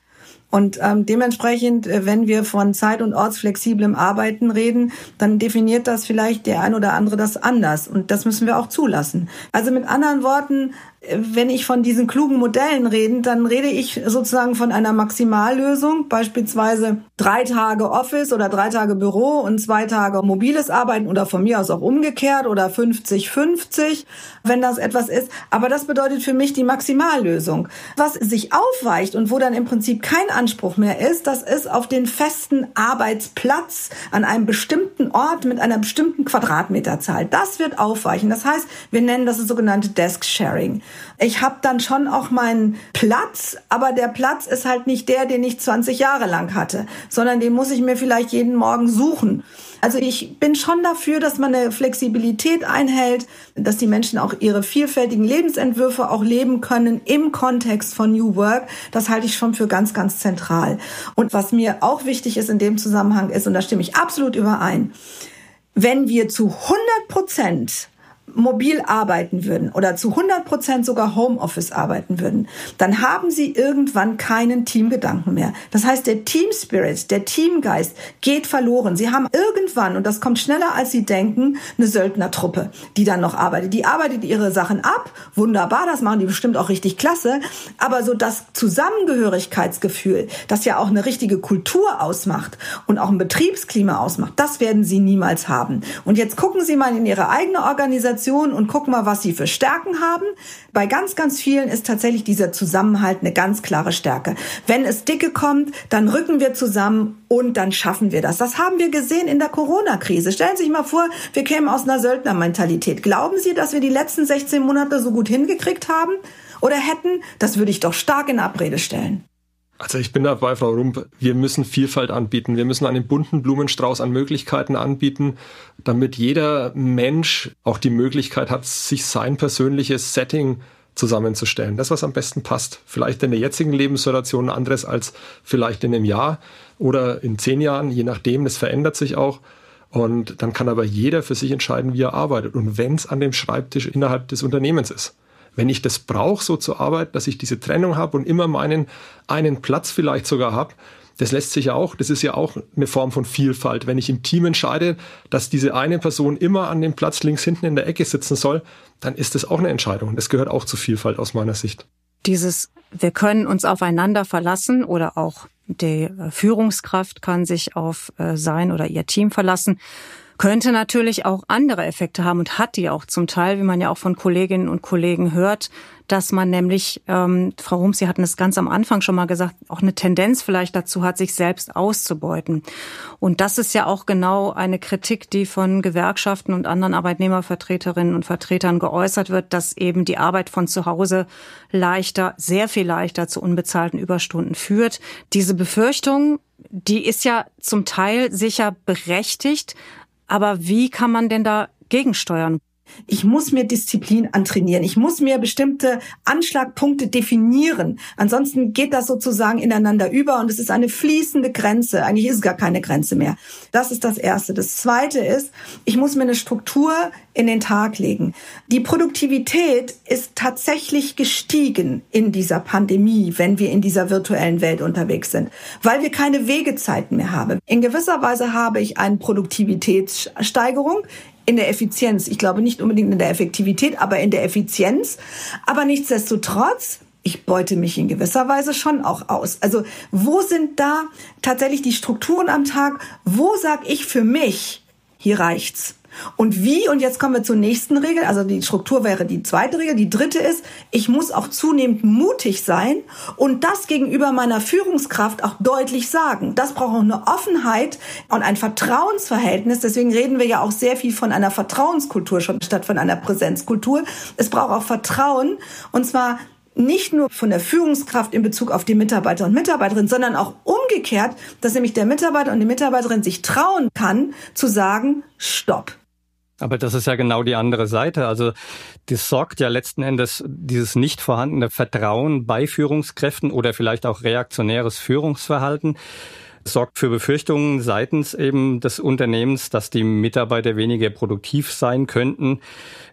Und 0.52 0.78
ähm, 0.82 1.06
dementsprechend, 1.06 1.86
äh, 1.86 2.04
wenn 2.04 2.28
wir 2.28 2.44
von 2.44 2.74
zeit- 2.74 3.00
und 3.00 3.14
ortsflexiblem 3.14 3.94
Arbeiten 3.94 4.50
reden, 4.50 4.92
dann 5.16 5.38
definiert 5.38 5.86
das 5.86 6.04
vielleicht 6.04 6.46
der 6.46 6.60
ein 6.60 6.74
oder 6.74 6.92
andere 6.92 7.16
das 7.16 7.38
anders. 7.38 7.88
Und 7.88 8.10
das 8.10 8.26
müssen 8.26 8.46
wir 8.46 8.58
auch 8.58 8.66
zulassen. 8.66 9.30
Also 9.50 9.70
mit 9.70 9.88
anderen 9.88 10.22
Worten, 10.22 10.74
wenn 11.10 11.50
ich 11.50 11.66
von 11.66 11.82
diesen 11.82 12.06
klugen 12.06 12.36
Modellen 12.38 12.86
rede, 12.86 13.22
dann 13.22 13.44
rede 13.46 13.66
ich 13.66 14.00
sozusagen 14.06 14.54
von 14.54 14.70
einer 14.70 14.92
Maximallösung, 14.92 16.08
beispielsweise 16.08 16.98
drei 17.16 17.42
Tage 17.42 17.90
Office 17.90 18.32
oder 18.32 18.48
drei 18.48 18.68
Tage 18.68 18.94
Büro 18.94 19.40
und 19.40 19.58
zwei 19.58 19.86
Tage 19.86 20.22
mobiles 20.22 20.70
Arbeiten 20.70 21.08
oder 21.08 21.26
von 21.26 21.42
mir 21.42 21.58
aus 21.58 21.70
auch 21.70 21.80
umgekehrt 21.80 22.46
oder 22.46 22.68
50-50, 22.68 24.04
wenn 24.44 24.60
das 24.60 24.78
etwas 24.78 25.08
ist. 25.08 25.28
Aber 25.50 25.68
das 25.68 25.86
bedeutet 25.86 26.22
für 26.22 26.34
mich 26.34 26.52
die 26.52 26.62
Maximallösung. 26.62 27.68
Was 27.96 28.14
sich 28.14 28.50
aufweicht 28.52 29.16
und 29.16 29.30
wo 29.30 29.40
dann 29.40 29.54
im 29.54 29.64
Prinzip 29.64 30.02
kein 30.02 30.30
Anspruch 30.30 30.76
mehr 30.76 31.00
ist, 31.10 31.26
das 31.26 31.42
ist 31.42 31.68
auf 31.68 31.88
den 31.88 32.06
festen 32.06 32.68
Arbeitsplatz 32.74 33.90
an 34.12 34.24
einem 34.24 34.46
bestimmten 34.46 35.10
Ort 35.10 35.44
mit 35.44 35.58
einer 35.58 35.78
bestimmten 35.78 36.24
Quadratmeterzahl. 36.24 37.26
Das 37.26 37.58
wird 37.58 37.80
aufweichen. 37.80 38.30
Das 38.30 38.44
heißt, 38.44 38.68
wir 38.92 39.00
nennen 39.00 39.26
das 39.26 39.38
sogenannte 39.38 39.88
Desk 39.88 40.24
Sharing. 40.24 40.80
Ich 41.18 41.40
habe 41.40 41.57
dann 41.62 41.81
schon 41.81 42.09
auch 42.09 42.31
meinen 42.31 42.76
Platz, 42.92 43.57
aber 43.68 43.92
der 43.92 44.09
Platz 44.09 44.46
ist 44.46 44.64
halt 44.64 44.87
nicht 44.87 45.09
der, 45.09 45.26
den 45.26 45.44
ich 45.44 45.61
20 45.61 45.98
Jahre 45.98 46.26
lang 46.26 46.55
hatte, 46.55 46.87
sondern 47.09 47.40
den 47.40 47.52
muss 47.52 47.70
ich 47.70 47.81
mir 47.81 47.96
vielleicht 47.96 48.31
jeden 48.31 48.55
Morgen 48.55 48.88
suchen. 48.88 49.44
Also 49.81 49.98
ich 49.98 50.38
bin 50.38 50.55
schon 50.55 50.85
dafür, 50.85 51.18
dass 51.18 51.38
man 51.38 51.52
eine 51.52 51.72
Flexibilität 51.72 52.62
einhält, 52.64 53.26
dass 53.57 53.78
die 53.78 53.88
Menschen 53.88 54.16
auch 54.16 54.35
ihre 54.38 54.62
vielfältigen 54.62 55.24
Lebensentwürfe 55.24 56.09
auch 56.09 56.22
leben 56.22 56.61
können 56.61 57.00
im 57.05 57.33
Kontext 57.33 57.94
von 57.94 58.12
New 58.12 58.37
Work. 58.37 58.68
Das 58.92 59.09
halte 59.09 59.26
ich 59.26 59.37
schon 59.37 59.55
für 59.55 59.66
ganz, 59.66 59.92
ganz 59.92 60.20
zentral. 60.20 60.78
Und 61.16 61.33
was 61.33 61.50
mir 61.50 61.78
auch 61.81 62.05
wichtig 62.05 62.37
ist 62.37 62.48
in 62.48 62.61
dem 62.61 62.78
Zusammenhang 62.78 63.31
ist, 63.31 63.48
und 63.48 63.55
da 63.55 63.61
stimme 63.61 63.83
ich 63.83 63.96
absolut 63.96 64.37
überein, 64.37 64.92
wenn 65.74 66.09
wir 66.09 66.28
zu 66.28 66.44
100 66.44 66.78
Prozent 67.09 67.88
mobil 68.35 68.80
arbeiten 68.87 69.44
würden 69.44 69.70
oder 69.72 69.96
zu 69.96 70.11
100 70.11 70.44
Prozent 70.44 70.87
sogar 70.87 71.16
Homeoffice 71.16 71.72
arbeiten 71.72 72.20
würden, 72.20 72.48
dann 72.78 73.02
haben 73.02 73.30
sie 73.30 73.52
irgendwann 73.52 74.16
keinen 74.16 74.64
Teamgedanken 74.64 75.35
mehr. 75.35 75.52
Das 75.70 75.85
heißt, 75.85 76.06
der 76.06 76.24
Team 76.24 76.46
Spirit, 76.52 77.11
der 77.11 77.24
Teamgeist 77.24 77.96
geht 78.20 78.46
verloren. 78.46 78.96
Sie 78.96 79.11
haben 79.11 79.28
irgendwann, 79.32 79.96
und 79.96 80.06
das 80.06 80.20
kommt 80.20 80.38
schneller 80.38 80.74
als 80.74 80.90
sie 80.90 81.04
denken, 81.04 81.58
eine 81.78 81.87
Söldnertruppe, 81.87 82.70
die 82.96 83.04
dann 83.04 83.20
noch 83.20 83.35
arbeitet. 83.35 83.74
Die 83.74 83.85
arbeitet 83.85 84.24
ihre 84.24 84.52
Sachen 84.52 84.82
ab. 84.82 85.11
Wunderbar, 85.35 85.87
das 85.87 86.00
machen 86.00 86.20
die 86.20 86.26
bestimmt 86.26 86.56
auch 86.56 86.68
richtig 86.68 86.96
klasse. 86.96 87.40
Aber 87.78 88.02
so 88.02 88.14
das 88.14 88.44
Zusammengehörigkeitsgefühl, 88.52 90.28
das 90.48 90.64
ja 90.64 90.78
auch 90.78 90.88
eine 90.88 91.04
richtige 91.04 91.38
Kultur 91.38 92.00
ausmacht 92.00 92.58
und 92.87 92.98
auch 92.98 93.08
ein 93.08 93.18
Betriebsklima 93.18 93.98
ausmacht, 93.98 94.35
das 94.37 94.61
werden 94.61 94.85
sie 94.85 95.00
niemals 95.00 95.48
haben. 95.48 95.82
Und 96.04 96.18
jetzt 96.18 96.37
gucken 96.37 96.64
Sie 96.64 96.76
mal 96.76 96.96
in 96.96 97.06
Ihre 97.06 97.28
eigene 97.28 97.62
Organisation, 97.62 98.12
Organisation 98.12 98.53
und 98.53 98.66
guck 98.66 98.88
mal, 98.88 99.07
was 99.07 99.22
sie 99.22 99.33
für 99.33 99.46
Stärken 99.46 100.01
haben. 100.01 100.27
Bei 100.72 100.87
ganz, 100.87 101.16
ganz 101.16 101.40
vielen 101.40 101.68
ist 101.68 101.87
tatsächlich 101.87 102.25
dieser 102.25 102.53
Zusammenhalt 102.53 103.18
eine 103.20 103.33
ganz 103.33 103.62
klare 103.62 103.92
Stärke. 103.92 104.35
Wenn 104.66 104.85
es 104.85 105.05
dicke 105.05 105.31
kommt, 105.31 105.72
dann 105.88 106.09
rücken 106.09 106.40
wir 106.40 106.53
zusammen 106.55 107.22
und 107.29 107.57
dann 107.57 107.72
schaffen 107.72 108.12
wir 108.12 108.20
das. 108.20 108.37
Das 108.37 108.59
haben 108.59 108.79
wir 108.79 108.90
gesehen 108.90 109.29
in 109.29 109.38
der 109.38 109.48
Corona-Krise. 109.48 110.33
Stellen 110.33 110.57
Sie 110.57 110.64
sich 110.64 110.72
mal 110.72 110.85
vor, 110.85 111.09
wir 111.33 111.44
kämen 111.44 111.68
aus 111.68 111.85
einer 111.85 111.98
Söldnermentalität. 111.98 113.03
Glauben 113.03 113.38
Sie, 113.38 113.55
dass 113.55 113.72
wir 113.72 113.81
die 113.81 113.88
letzten 113.88 114.27
16 114.27 114.62
Monate 114.62 115.01
so 115.01 115.11
gut 115.11 115.29
hingekriegt 115.29 115.88
haben? 115.88 116.12
Oder 116.61 116.77
hätten? 116.77 117.22
Das 117.38 117.57
würde 117.57 117.70
ich 117.70 117.81
doch 117.81 117.94
stark 117.94 118.29
in 118.29 118.38
Abrede 118.38 118.79
stellen. 118.79 119.25
Also 119.82 119.98
ich 119.98 120.12
bin 120.12 120.22
dabei, 120.22 120.54
Frau 120.54 120.70
Rump, 120.70 121.08
wir 121.18 121.34
müssen 121.34 121.64
Vielfalt 121.64 122.12
anbieten. 122.12 122.56
Wir 122.56 122.64
müssen 122.64 122.86
einen 122.86 123.08
bunten 123.08 123.42
Blumenstrauß 123.42 124.00
an 124.00 124.12
Möglichkeiten 124.12 124.76
anbieten, 124.76 125.38
damit 125.82 126.14
jeder 126.14 126.70
Mensch 126.76 127.50
auch 127.64 127.78
die 127.78 127.90
Möglichkeit 127.90 128.48
hat, 128.48 128.64
sich 128.64 129.04
sein 129.04 129.36
persönliches 129.36 130.14
Setting 130.14 130.60
zusammenzustellen. 130.94 131.76
Das, 131.76 131.90
was 131.90 132.04
am 132.04 132.12
besten 132.12 132.44
passt. 132.44 132.78
Vielleicht 132.86 133.24
in 133.24 133.32
der 133.32 133.40
jetzigen 133.40 133.72
Lebenssituation 133.72 134.50
anderes 134.50 134.84
als 134.84 135.14
vielleicht 135.42 135.82
in 135.82 135.92
einem 135.92 136.04
Jahr 136.04 136.38
oder 136.78 137.24
in 137.24 137.36
zehn 137.36 137.60
Jahren, 137.60 137.90
je 137.90 138.04
nachdem. 138.04 138.44
Das 138.44 138.56
verändert 138.56 138.94
sich 138.94 139.16
auch. 139.16 139.40
Und 139.90 140.42
dann 140.42 140.52
kann 140.52 140.68
aber 140.68 140.84
jeder 140.84 141.24
für 141.24 141.34
sich 141.34 141.50
entscheiden, 141.50 141.92
wie 141.92 142.02
er 142.02 142.14
arbeitet. 142.14 142.54
Und 142.54 142.78
wenn 142.78 142.94
es 142.94 143.06
an 143.06 143.18
dem 143.18 143.32
Schreibtisch 143.32 143.88
innerhalb 143.88 144.28
des 144.28 144.44
Unternehmens 144.44 144.92
ist 144.92 145.16
wenn 145.54 145.68
ich 145.68 145.82
das 145.82 145.98
brauche, 145.98 146.42
so 146.42 146.56
zur 146.56 146.80
Arbeit, 146.80 147.14
dass 147.14 147.26
ich 147.26 147.38
diese 147.38 147.60
Trennung 147.60 147.96
habe 147.96 148.16
und 148.16 148.26
immer 148.26 148.48
meinen 148.48 148.86
einen 149.26 149.62
Platz 149.62 149.90
vielleicht 149.90 150.26
sogar 150.26 150.52
habe, 150.52 150.74
das 151.18 151.30
lässt 151.30 151.52
sich 151.52 151.66
ja 151.66 151.74
auch, 151.74 151.94
das 151.94 152.10
ist 152.10 152.22
ja 152.22 152.34
auch 152.34 152.56
eine 152.74 152.86
Form 152.86 153.12
von 153.12 153.24
Vielfalt. 153.24 153.86
Wenn 153.86 153.98
ich 153.98 154.08
im 154.08 154.22
Team 154.22 154.46
entscheide, 154.46 154.96
dass 155.30 155.50
diese 155.50 155.74
eine 155.74 155.98
Person 155.98 156.36
immer 156.36 156.68
an 156.68 156.80
dem 156.80 156.94
Platz 156.94 157.22
links 157.22 157.44
hinten 157.44 157.66
in 157.66 157.76
der 157.76 157.86
Ecke 157.86 158.04
sitzen 158.04 158.34
soll, 158.34 158.62
dann 159.00 159.14
ist 159.14 159.34
das 159.34 159.44
auch 159.44 159.58
eine 159.58 159.68
Entscheidung. 159.68 160.16
Das 160.16 160.28
gehört 160.28 160.48
auch 160.48 160.64
zu 160.64 160.76
Vielfalt 160.76 161.18
aus 161.18 161.34
meiner 161.34 161.54
Sicht. 161.54 161.86
Dieses, 162.24 162.70
wir 162.90 163.10
können 163.10 163.46
uns 163.46 163.64
aufeinander 163.64 164.24
verlassen 164.24 164.84
oder 164.84 165.18
auch 165.18 165.46
die 165.66 166.08
Führungskraft 166.30 167.22
kann 167.22 167.44
sich 167.44 167.76
auf 167.76 168.12
äh, 168.18 168.36
sein 168.36 168.72
oder 168.72 168.86
ihr 168.88 169.06
Team 169.06 169.30
verlassen 169.30 169.78
könnte 170.42 170.72
natürlich 170.72 171.24
auch 171.24 171.44
andere 171.46 171.85
Effekte 171.87 172.24
haben 172.24 172.40
und 172.40 172.59
hat 172.59 172.74
die 172.74 172.90
auch 172.90 173.05
zum 173.05 173.28
Teil, 173.28 173.59
wie 173.59 173.62
man 173.62 173.81
ja 173.81 173.90
auch 173.90 173.96
von 173.96 174.16
Kolleginnen 174.16 174.68
und 174.68 174.83
Kollegen 174.83 175.33
hört, 175.35 175.70
dass 176.09 176.33
man 176.33 176.50
nämlich, 176.50 177.00
ähm, 177.07 177.52
Frau 177.61 177.76
Rums, 177.76 177.98
Sie 177.98 178.09
hatten 178.09 178.24
es 178.24 178.37
ganz 178.37 178.59
am 178.59 178.66
Anfang 178.66 179.02
schon 179.02 179.14
mal 179.14 179.28
gesagt, 179.28 179.55
auch 179.68 179.83
eine 179.83 179.94
Tendenz 179.94 180.42
vielleicht 180.42 180.74
dazu 180.74 181.05
hat, 181.05 181.16
sich 181.16 181.35
selbst 181.35 181.76
auszubeuten. 181.76 182.64
Und 183.20 183.40
das 183.40 183.57
ist 183.57 183.72
ja 183.72 183.87
auch 183.87 184.05
genau 184.05 184.50
eine 184.50 184.81
Kritik, 184.81 185.31
die 185.31 185.46
von 185.46 185.81
Gewerkschaften 185.81 186.55
und 186.55 186.66
anderen 186.66 186.94
Arbeitnehmervertreterinnen 186.94 188.16
und 188.16 188.24
Vertretern 188.24 188.81
geäußert 188.81 189.31
wird, 189.31 189.52
dass 189.52 189.76
eben 189.76 190.05
die 190.05 190.18
Arbeit 190.18 190.50
von 190.50 190.66
zu 190.66 190.87
Hause 190.87 191.28
leichter, 191.70 192.35
sehr 192.37 192.68
viel 192.68 192.88
leichter 192.88 193.28
zu 193.28 193.40
unbezahlten 193.40 194.00
Überstunden 194.00 194.57
führt. 194.57 194.98
Diese 195.35 195.55
Befürchtung, 195.55 196.40
die 196.70 197.07
ist 197.07 197.24
ja 197.24 197.46
zum 197.61 197.85
Teil 197.85 198.33
sicher 198.33 198.74
berechtigt, 198.87 199.76
aber 200.26 200.61
wie 200.61 200.90
kann 200.90 201.11
man 201.11 201.28
denn 201.28 201.44
da 201.44 201.68
gegensteuern? 201.88 202.58
Ich 203.07 203.24
muss 203.24 203.52
mir 203.52 203.64
Disziplin 203.64 204.28
antrainieren. 204.33 204.85
Ich 204.85 204.96
muss 204.96 205.20
mir 205.20 205.38
bestimmte 205.38 205.98
Anschlagpunkte 206.24 207.09
definieren. 207.09 207.98
Ansonsten 208.16 208.72
geht 208.72 208.92
das 208.92 209.07
sozusagen 209.07 209.59
ineinander 209.59 210.11
über 210.11 210.40
und 210.40 210.50
es 210.50 210.59
ist 210.59 210.70
eine 210.70 210.88
fließende 210.88 211.52
Grenze. 211.52 212.05
Eigentlich 212.05 212.26
ist 212.26 212.37
es 212.37 212.42
gar 212.42 212.57
keine 212.57 212.81
Grenze 212.81 213.16
mehr. 213.16 213.37
Das 213.70 213.90
ist 213.90 214.05
das 214.05 214.18
Erste. 214.18 214.55
Das 214.55 214.76
Zweite 214.76 215.18
ist, 215.18 215.50
ich 215.85 215.96
muss 215.96 216.14
mir 216.14 216.22
eine 216.22 216.35
Struktur 216.35 216.92
in 217.35 217.46
den 217.46 217.61
Tag 217.61 217.98
legen. 217.98 218.35
Die 218.68 218.81
Produktivität 218.81 219.94
ist 220.07 220.33
tatsächlich 220.35 221.16
gestiegen 221.16 222.02
in 222.11 222.33
dieser 222.33 222.61
Pandemie, 222.61 223.35
wenn 223.37 223.59
wir 223.59 223.70
in 223.70 223.81
dieser 223.81 224.11
virtuellen 224.11 224.61
Welt 224.61 224.83
unterwegs 224.83 225.31
sind, 225.31 225.50
weil 225.83 226.02
wir 226.02 226.11
keine 226.11 226.46
Wegezeiten 226.46 227.16
mehr 227.16 227.33
haben. 227.33 227.59
In 227.66 227.81
gewisser 227.81 228.20
Weise 228.20 228.52
habe 228.52 228.81
ich 228.81 228.98
eine 228.98 229.16
Produktivitätssteigerung 229.16 231.02
in 231.46 231.57
der 231.57 231.68
Effizienz. 231.68 232.28
Ich 232.28 232.38
glaube 232.38 232.62
nicht 232.62 232.81
unbedingt 232.81 233.12
in 233.12 233.18
der 233.18 233.31
Effektivität, 233.31 234.00
aber 234.00 234.20
in 234.20 234.31
der 234.31 234.44
Effizienz. 234.44 235.18
Aber 235.66 235.85
nichtsdestotrotz, 235.85 237.00
ich 237.22 237.44
beute 237.44 237.76
mich 237.76 237.98
in 237.98 238.09
gewisser 238.09 238.48
Weise 238.48 238.74
schon 238.74 239.05
auch 239.05 239.28
aus. 239.28 239.59
Also 239.61 239.85
wo 240.11 240.40
sind 240.40 240.78
da 240.81 241.05
tatsächlich 241.40 241.83
die 241.83 241.92
Strukturen 241.92 242.48
am 242.48 242.64
Tag? 242.64 243.00
Wo 243.24 243.55
sag 243.61 243.88
ich 243.88 244.07
für 244.07 244.24
mich, 244.24 244.83
hier 245.18 245.38
reicht's? 245.38 245.94
Und 246.37 246.62
wie, 246.62 246.88
und 246.88 247.01
jetzt 247.01 247.18
kommen 247.18 247.35
wir 247.35 247.42
zur 247.42 247.57
nächsten 247.57 247.96
Regel, 247.96 248.25
also 248.25 248.44
die 248.44 248.62
Struktur 248.62 249.05
wäre 249.05 249.25
die 249.25 249.42
zweite 249.42 249.79
Regel. 249.79 249.94
Die 249.94 250.11
dritte 250.11 250.38
ist, 250.38 250.64
ich 250.90 251.09
muss 251.09 251.31
auch 251.31 251.48
zunehmend 251.48 252.05
mutig 252.05 252.64
sein 252.64 252.96
und 253.37 253.64
das 253.64 253.87
gegenüber 253.87 254.33
meiner 254.33 254.61
Führungskraft 254.61 255.44
auch 255.44 255.55
deutlich 255.61 256.11
sagen. 256.11 256.55
Das 256.55 256.72
braucht 256.72 256.94
auch 256.96 257.01
eine 257.01 257.27
Offenheit 257.27 257.98
und 258.29 258.42
ein 258.42 258.57
Vertrauensverhältnis. 258.57 259.81
Deswegen 259.81 260.12
reden 260.12 260.38
wir 260.38 260.46
ja 260.46 260.61
auch 260.61 260.72
sehr 260.72 260.96
viel 260.96 261.12
von 261.12 261.33
einer 261.33 261.51
Vertrauenskultur 261.51 262.40
statt 262.40 262.85
von 262.85 262.98
einer 262.98 263.16
Präsenzkultur. 263.16 264.05
Es 264.37 264.51
braucht 264.51 264.70
auch 264.70 264.83
Vertrauen 264.83 265.59
und 265.92 266.05
zwar 266.07 266.38
nicht 266.75 267.12
nur 267.12 267.29
von 267.31 267.51
der 267.51 267.61
Führungskraft 267.61 268.35
in 268.35 268.42
Bezug 268.42 268.70
auf 268.70 268.85
die 268.85 268.94
Mitarbeiter 268.94 269.44
und 269.44 269.53
Mitarbeiterinnen, 269.53 270.09
sondern 270.09 270.37
auch 270.37 270.55
umgekehrt, 270.64 271.37
dass 271.61 271.75
nämlich 271.75 271.92
der 271.92 272.07
Mitarbeiter 272.07 272.53
und 272.53 272.61
die 272.61 272.66
Mitarbeiterin 272.66 273.22
sich 273.22 273.42
trauen 273.42 273.88
kann, 273.94 274.35
zu 274.55 274.66
sagen, 274.66 275.22
stopp. 275.37 275.92
Aber 276.62 276.79
das 276.79 276.94
ist 276.94 277.07
ja 277.07 277.16
genau 277.16 277.42
die 277.42 277.57
andere 277.57 277.87
Seite. 277.87 278.27
Also 278.27 278.53
das 279.07 279.29
sorgt 279.29 279.61
ja 279.61 279.68
letzten 279.68 280.03
Endes 280.03 280.44
dieses 280.46 280.94
nicht 280.94 281.20
vorhandene 281.20 281.70
Vertrauen 281.70 282.46
bei 282.46 282.66
Führungskräften 282.66 283.51
oder 283.51 283.75
vielleicht 283.75 284.07
auch 284.07 284.22
reaktionäres 284.22 284.98
Führungsverhalten 284.98 285.96
sorgt 286.64 287.01
für 287.01 287.09
Befürchtungen 287.09 287.81
seitens 287.81 288.35
eben 288.35 288.79
des 288.79 289.01
Unternehmens, 289.01 289.70
dass 289.70 289.90
die 289.90 290.05
Mitarbeiter 290.05 290.77
weniger 290.77 291.11
produktiv 291.11 291.72
sein 291.72 292.07
könnten, 292.07 292.61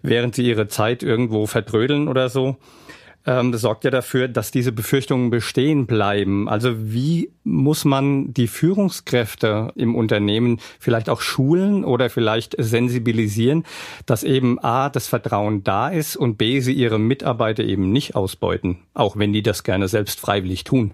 während 0.03 0.35
sie 0.35 0.45
ihre 0.45 0.67
Zeit 0.67 1.01
irgendwo 1.01 1.47
vertrödeln 1.47 2.07
oder 2.07 2.29
so 2.29 2.57
ähm, 3.25 3.53
sorgt 3.53 3.83
ja 3.83 3.91
dafür, 3.91 4.27
dass 4.27 4.51
diese 4.51 4.71
Befürchtungen 4.71 5.29
bestehen 5.29 5.85
bleiben. 5.87 6.47
Also 6.49 6.73
wie 6.77 7.31
muss 7.43 7.85
man 7.85 8.33
die 8.33 8.47
Führungskräfte 8.47 9.71
im 9.75 9.95
Unternehmen 9.95 10.59
vielleicht 10.79 11.09
auch 11.09 11.21
schulen 11.21 11.83
oder 11.83 12.09
vielleicht 12.09 12.55
sensibilisieren, 12.57 13.63
dass 14.05 14.23
eben 14.23 14.59
A, 14.59 14.89
das 14.89 15.07
Vertrauen 15.07 15.63
da 15.63 15.89
ist 15.89 16.15
und 16.15 16.37
B, 16.37 16.59
sie 16.59 16.73
ihre 16.73 16.99
Mitarbeiter 16.99 17.63
eben 17.63 17.91
nicht 17.91 18.15
ausbeuten, 18.15 18.79
auch 18.93 19.17
wenn 19.17 19.33
die 19.33 19.43
das 19.43 19.63
gerne 19.63 19.87
selbst 19.87 20.19
freiwillig 20.19 20.63
tun? 20.63 20.93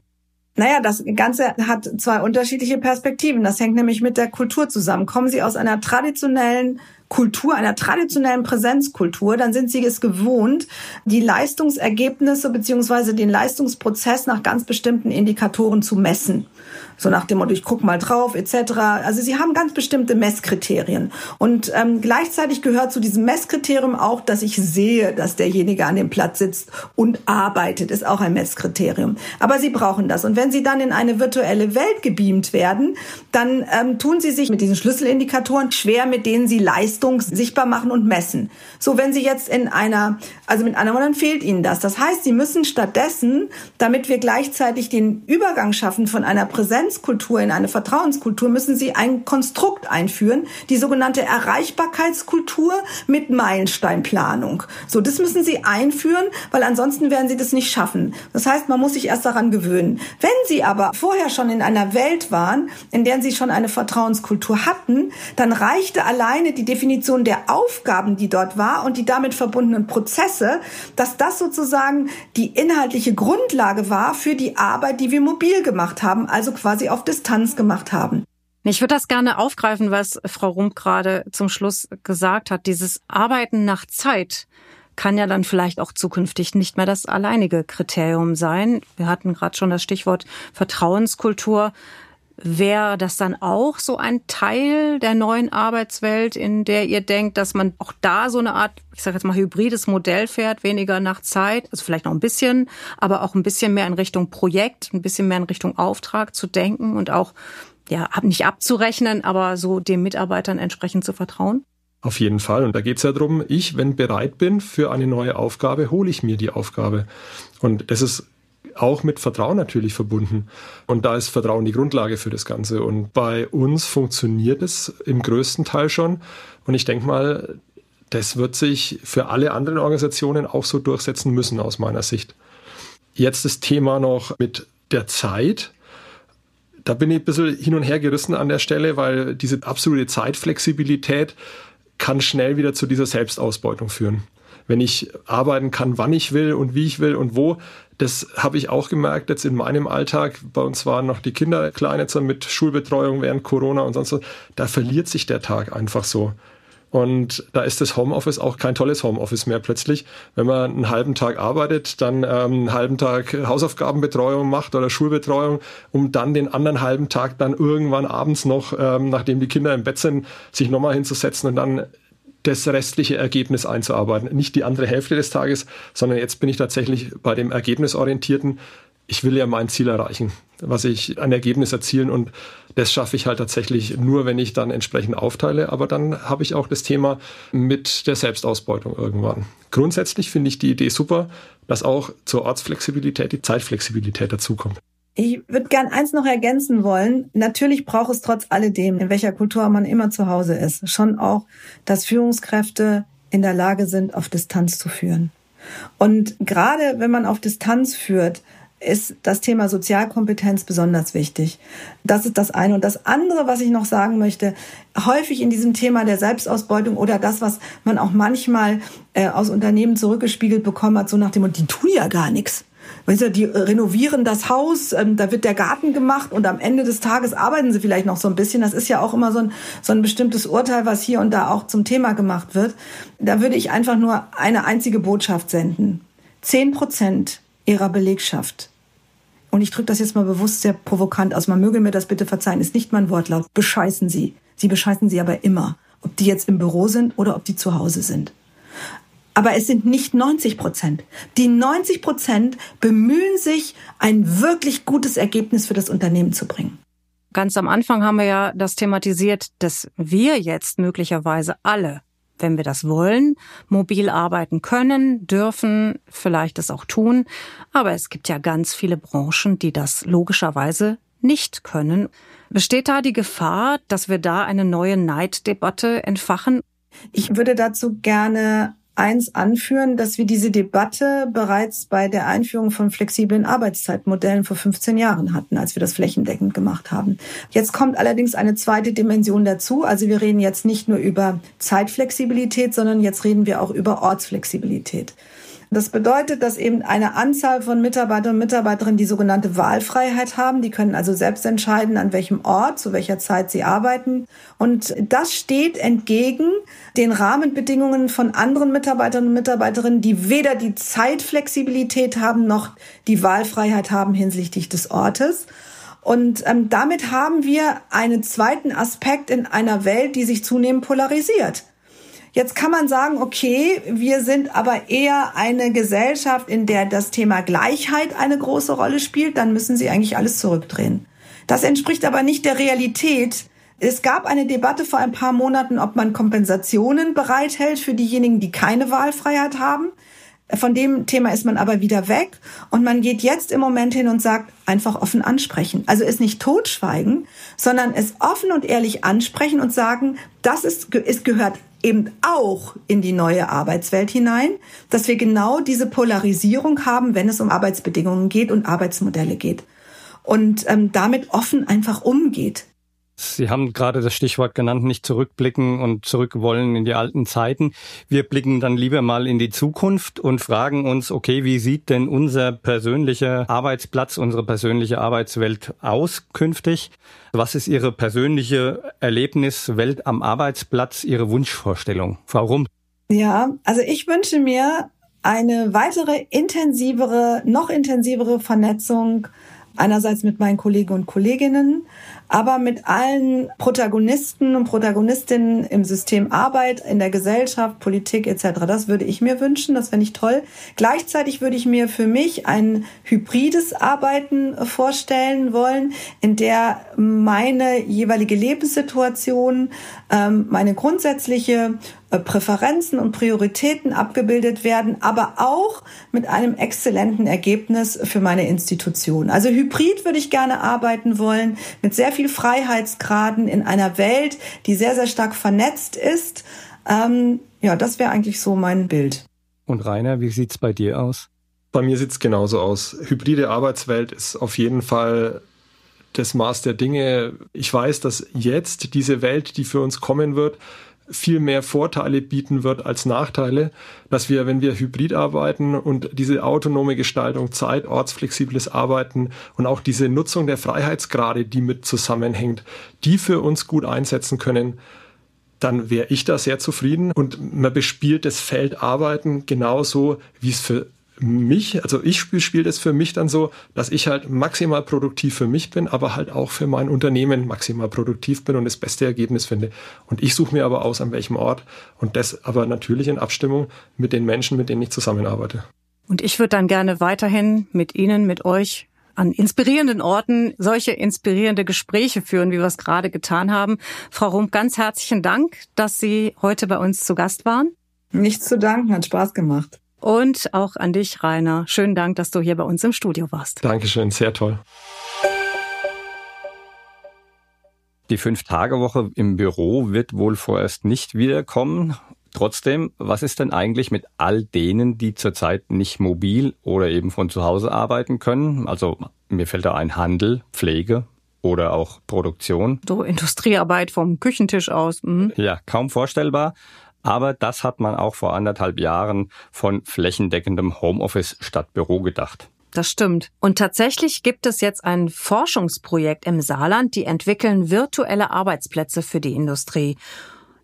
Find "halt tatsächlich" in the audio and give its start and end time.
183.26-183.98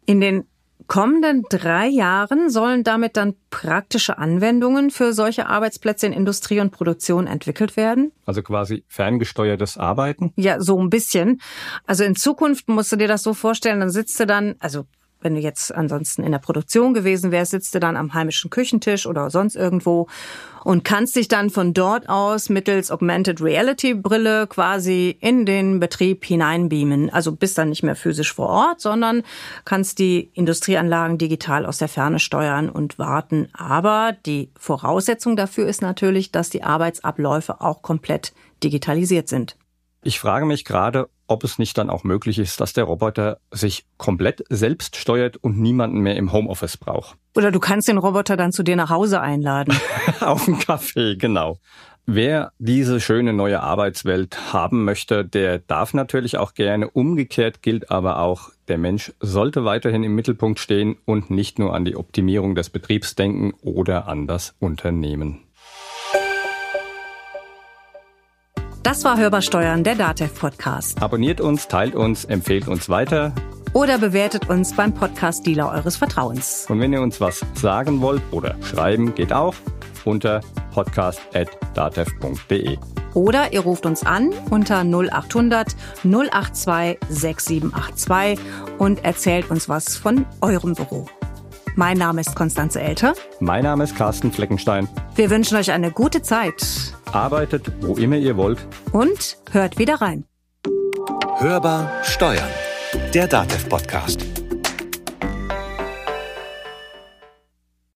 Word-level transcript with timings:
In 0.06 0.20
den 0.20 0.46
kommenden 0.88 1.44
drei 1.50 1.88
Jahren 1.88 2.50
sollen 2.50 2.84
damit 2.84 3.16
dann 3.16 3.36
praktische 3.50 4.18
Anwendungen 4.18 4.90
für 4.90 5.14
solche 5.14 5.48
Arbeitsplätze 5.48 6.08
in 6.08 6.12
Industrie 6.12 6.60
und 6.60 6.72
Produktion 6.72 7.28
entwickelt 7.28 7.78
werden? 7.78 8.12
Also 8.26 8.42
quasi 8.42 8.84
ferngesteuertes 8.88 9.78
Arbeiten? 9.78 10.34
Ja, 10.36 10.60
so 10.60 10.82
ein 10.82 10.90
bisschen. 10.90 11.40
Also 11.86 12.04
in 12.04 12.16
Zukunft 12.16 12.68
musst 12.68 12.92
du 12.92 12.98
dir 12.98 13.08
das 13.08 13.24
so 13.24 13.34
vorstellen, 13.34 13.80
dann 13.80 13.92
sitzt 13.92 14.20
du 14.20 14.26
dann, 14.26 14.56
also 14.60 14.86
wenn 15.22 15.36
du 15.36 15.42
jetzt 15.42 15.74
ansonsten 15.74 16.24
in 16.24 16.32
der 16.32 16.40
Produktion 16.40 16.94
gewesen 16.94 17.32
wärst, 17.32 17.52
sitzt 17.52 17.74
du 17.76 17.80
dann 17.80 17.98
am 17.98 18.14
heimischen 18.14 18.50
Küchentisch 18.50 19.06
oder 19.06 19.30
sonst 19.30 19.56
irgendwo 19.56 20.08
und 20.64 20.84
kannst 20.84 21.16
dich 21.16 21.28
dann 21.28 21.50
von 21.50 21.74
dort 21.74 22.08
aus 22.10 22.50
mittels 22.50 22.92
Augmented 22.92 23.42
Reality 23.42 23.94
Brille 23.94 24.48
quasi 24.48 25.18
in 25.20 25.46
den 25.46 25.80
Betrieb 25.80 26.26
hineinbeamen. 26.26 27.10
Also 27.10 27.32
bist 27.32 27.58
dann 27.58 27.70
nicht 27.70 27.84
mehr 27.84 27.96
physisch 27.96 28.34
vor 28.34 28.50
Ort, 28.50 28.82
sondern 28.82 29.24
kannst 29.66 30.00
die 30.00 30.32
Industrieanlagen 30.34 31.18
digital 31.18 31.66
aus 31.66 31.78
der 31.78 31.88
Ferne 31.88 32.20
steuern 32.20 32.70
und 32.70 33.00
warten. 33.00 33.50
Aber 33.54 34.16
die 34.26 34.52
Voraussetzung 34.58 35.36
dafür 35.36 35.68
ist 35.68 35.82
natürlich, 35.82 36.32
dass 36.32 36.50
die 36.50 36.64
Arbeitsabläufe 36.64 37.62
auch 37.62 37.82
komplett 37.82 38.34
digitalisiert 38.64 39.28
sind. 39.28 39.58
Ich 40.04 40.20
frage 40.20 40.46
mich 40.46 40.66
gerade, 40.66 41.10
ob 41.32 41.46
es 41.46 41.58
nicht 41.58 41.78
dann 41.78 41.90
auch 41.90 42.04
möglich 42.04 42.38
ist, 42.38 42.60
dass 42.60 42.74
der 42.74 42.84
Roboter 42.84 43.40
sich 43.52 43.86
komplett 43.98 44.44
selbst 44.50 44.98
steuert 44.98 45.38
und 45.38 45.58
niemanden 45.60 46.00
mehr 46.00 46.18
im 46.18 46.34
Homeoffice 46.34 46.78
braucht. 46.78 47.16
Oder 47.36 47.52
du 47.52 47.60
kannst 47.60 47.88
den 47.88 47.98
Roboter 47.98 48.36
dann 48.36 48.52
zu 48.52 48.64
dir 48.64 48.76
nach 48.76 48.90
Hause 48.90 49.22
einladen. 49.22 49.74
Auf 50.20 50.48
einen 50.48 50.60
Kaffee, 50.60 51.16
genau. 51.16 51.58
Wer 52.06 52.52
diese 52.60 53.00
schöne 53.00 53.32
neue 53.32 53.62
Arbeitswelt 53.62 54.54
haben 54.54 54.84
möchte, 54.84 55.24
der 55.24 55.60
darf 55.60 55.94
natürlich 55.94 56.38
auch 56.38 56.54
gerne. 56.54 56.90
Umgekehrt 56.90 57.62
gilt 57.62 57.90
aber 57.92 58.20
auch, 58.20 58.50
der 58.68 58.78
Mensch 58.78 59.14
sollte 59.22 59.64
weiterhin 59.64 60.04
im 60.04 60.16
Mittelpunkt 60.16 60.60
stehen 60.60 60.98
und 61.06 61.30
nicht 61.30 61.60
nur 61.60 61.74
an 61.74 61.86
die 61.86 61.96
Optimierung 61.96 62.56
des 62.56 62.70
Betriebs 62.70 63.16
denken 63.16 63.54
oder 63.62 64.08
an 64.08 64.28
das 64.28 64.56
Unternehmen. 64.60 65.44
Das 68.84 69.04
war 69.06 69.18
Hörbar 69.18 69.42
Steuern, 69.44 69.84
der 69.84 69.94
DATEV 69.94 70.34
Podcast. 70.34 71.04
Abonniert 71.04 71.40
uns, 71.40 71.68
teilt 71.68 71.94
uns, 71.94 72.26
empfehlt 72.26 72.68
uns 72.68 72.90
weiter. 72.90 73.32
Oder 73.74 74.00
bewertet 74.00 74.50
uns 74.50 74.74
beim 74.74 74.92
Podcast-Dealer 74.92 75.72
eures 75.72 75.98
Vertrauens. 75.98 76.66
Und 76.68 76.80
wenn 76.80 76.92
ihr 76.92 77.02
uns 77.02 77.22
was 77.22 77.42
sagen 77.54 78.02
wollt 78.02 78.24
oder 78.32 78.56
schreiben, 78.64 79.14
geht 79.14 79.34
auch 79.34 79.54
unter 80.04 80.42
podcast.datev.de. 80.74 82.80
Oder 83.14 83.54
ihr 83.54 83.62
ruft 83.62 83.86
uns 83.86 84.04
an 84.04 84.32
unter 84.50 84.84
0800 84.84 85.76
082 86.04 86.98
6782 87.08 88.40
und 88.80 89.06
erzählt 89.06 89.52
uns 89.52 89.70
was 89.70 89.96
von 89.96 90.26
eurem 90.42 90.74
Büro. 90.74 91.06
Mein 91.76 91.98
Name 91.98 92.22
ist 92.22 92.36
Konstanze 92.36 92.82
Elter. 92.82 93.14
Mein 93.40 93.64
Name 93.64 93.84
ist 93.84 93.96
Carsten 93.96 94.32
Fleckenstein. 94.32 94.88
Wir 95.16 95.30
wünschen 95.30 95.58
euch 95.58 95.72
eine 95.72 95.92
gute 95.92 96.22
Zeit. 96.22 96.94
Arbeitet, 97.12 97.72
wo 97.82 97.96
immer 97.96 98.18
ihr 98.18 98.38
wollt. 98.38 98.66
Und 98.92 99.38
hört 99.52 99.78
wieder 99.80 99.96
rein. 100.02 100.26
Hörbar 101.38 101.92
Steuern. 102.04 102.50
Der 103.14 103.28
Datev 103.28 103.68
Podcast. 103.70 104.41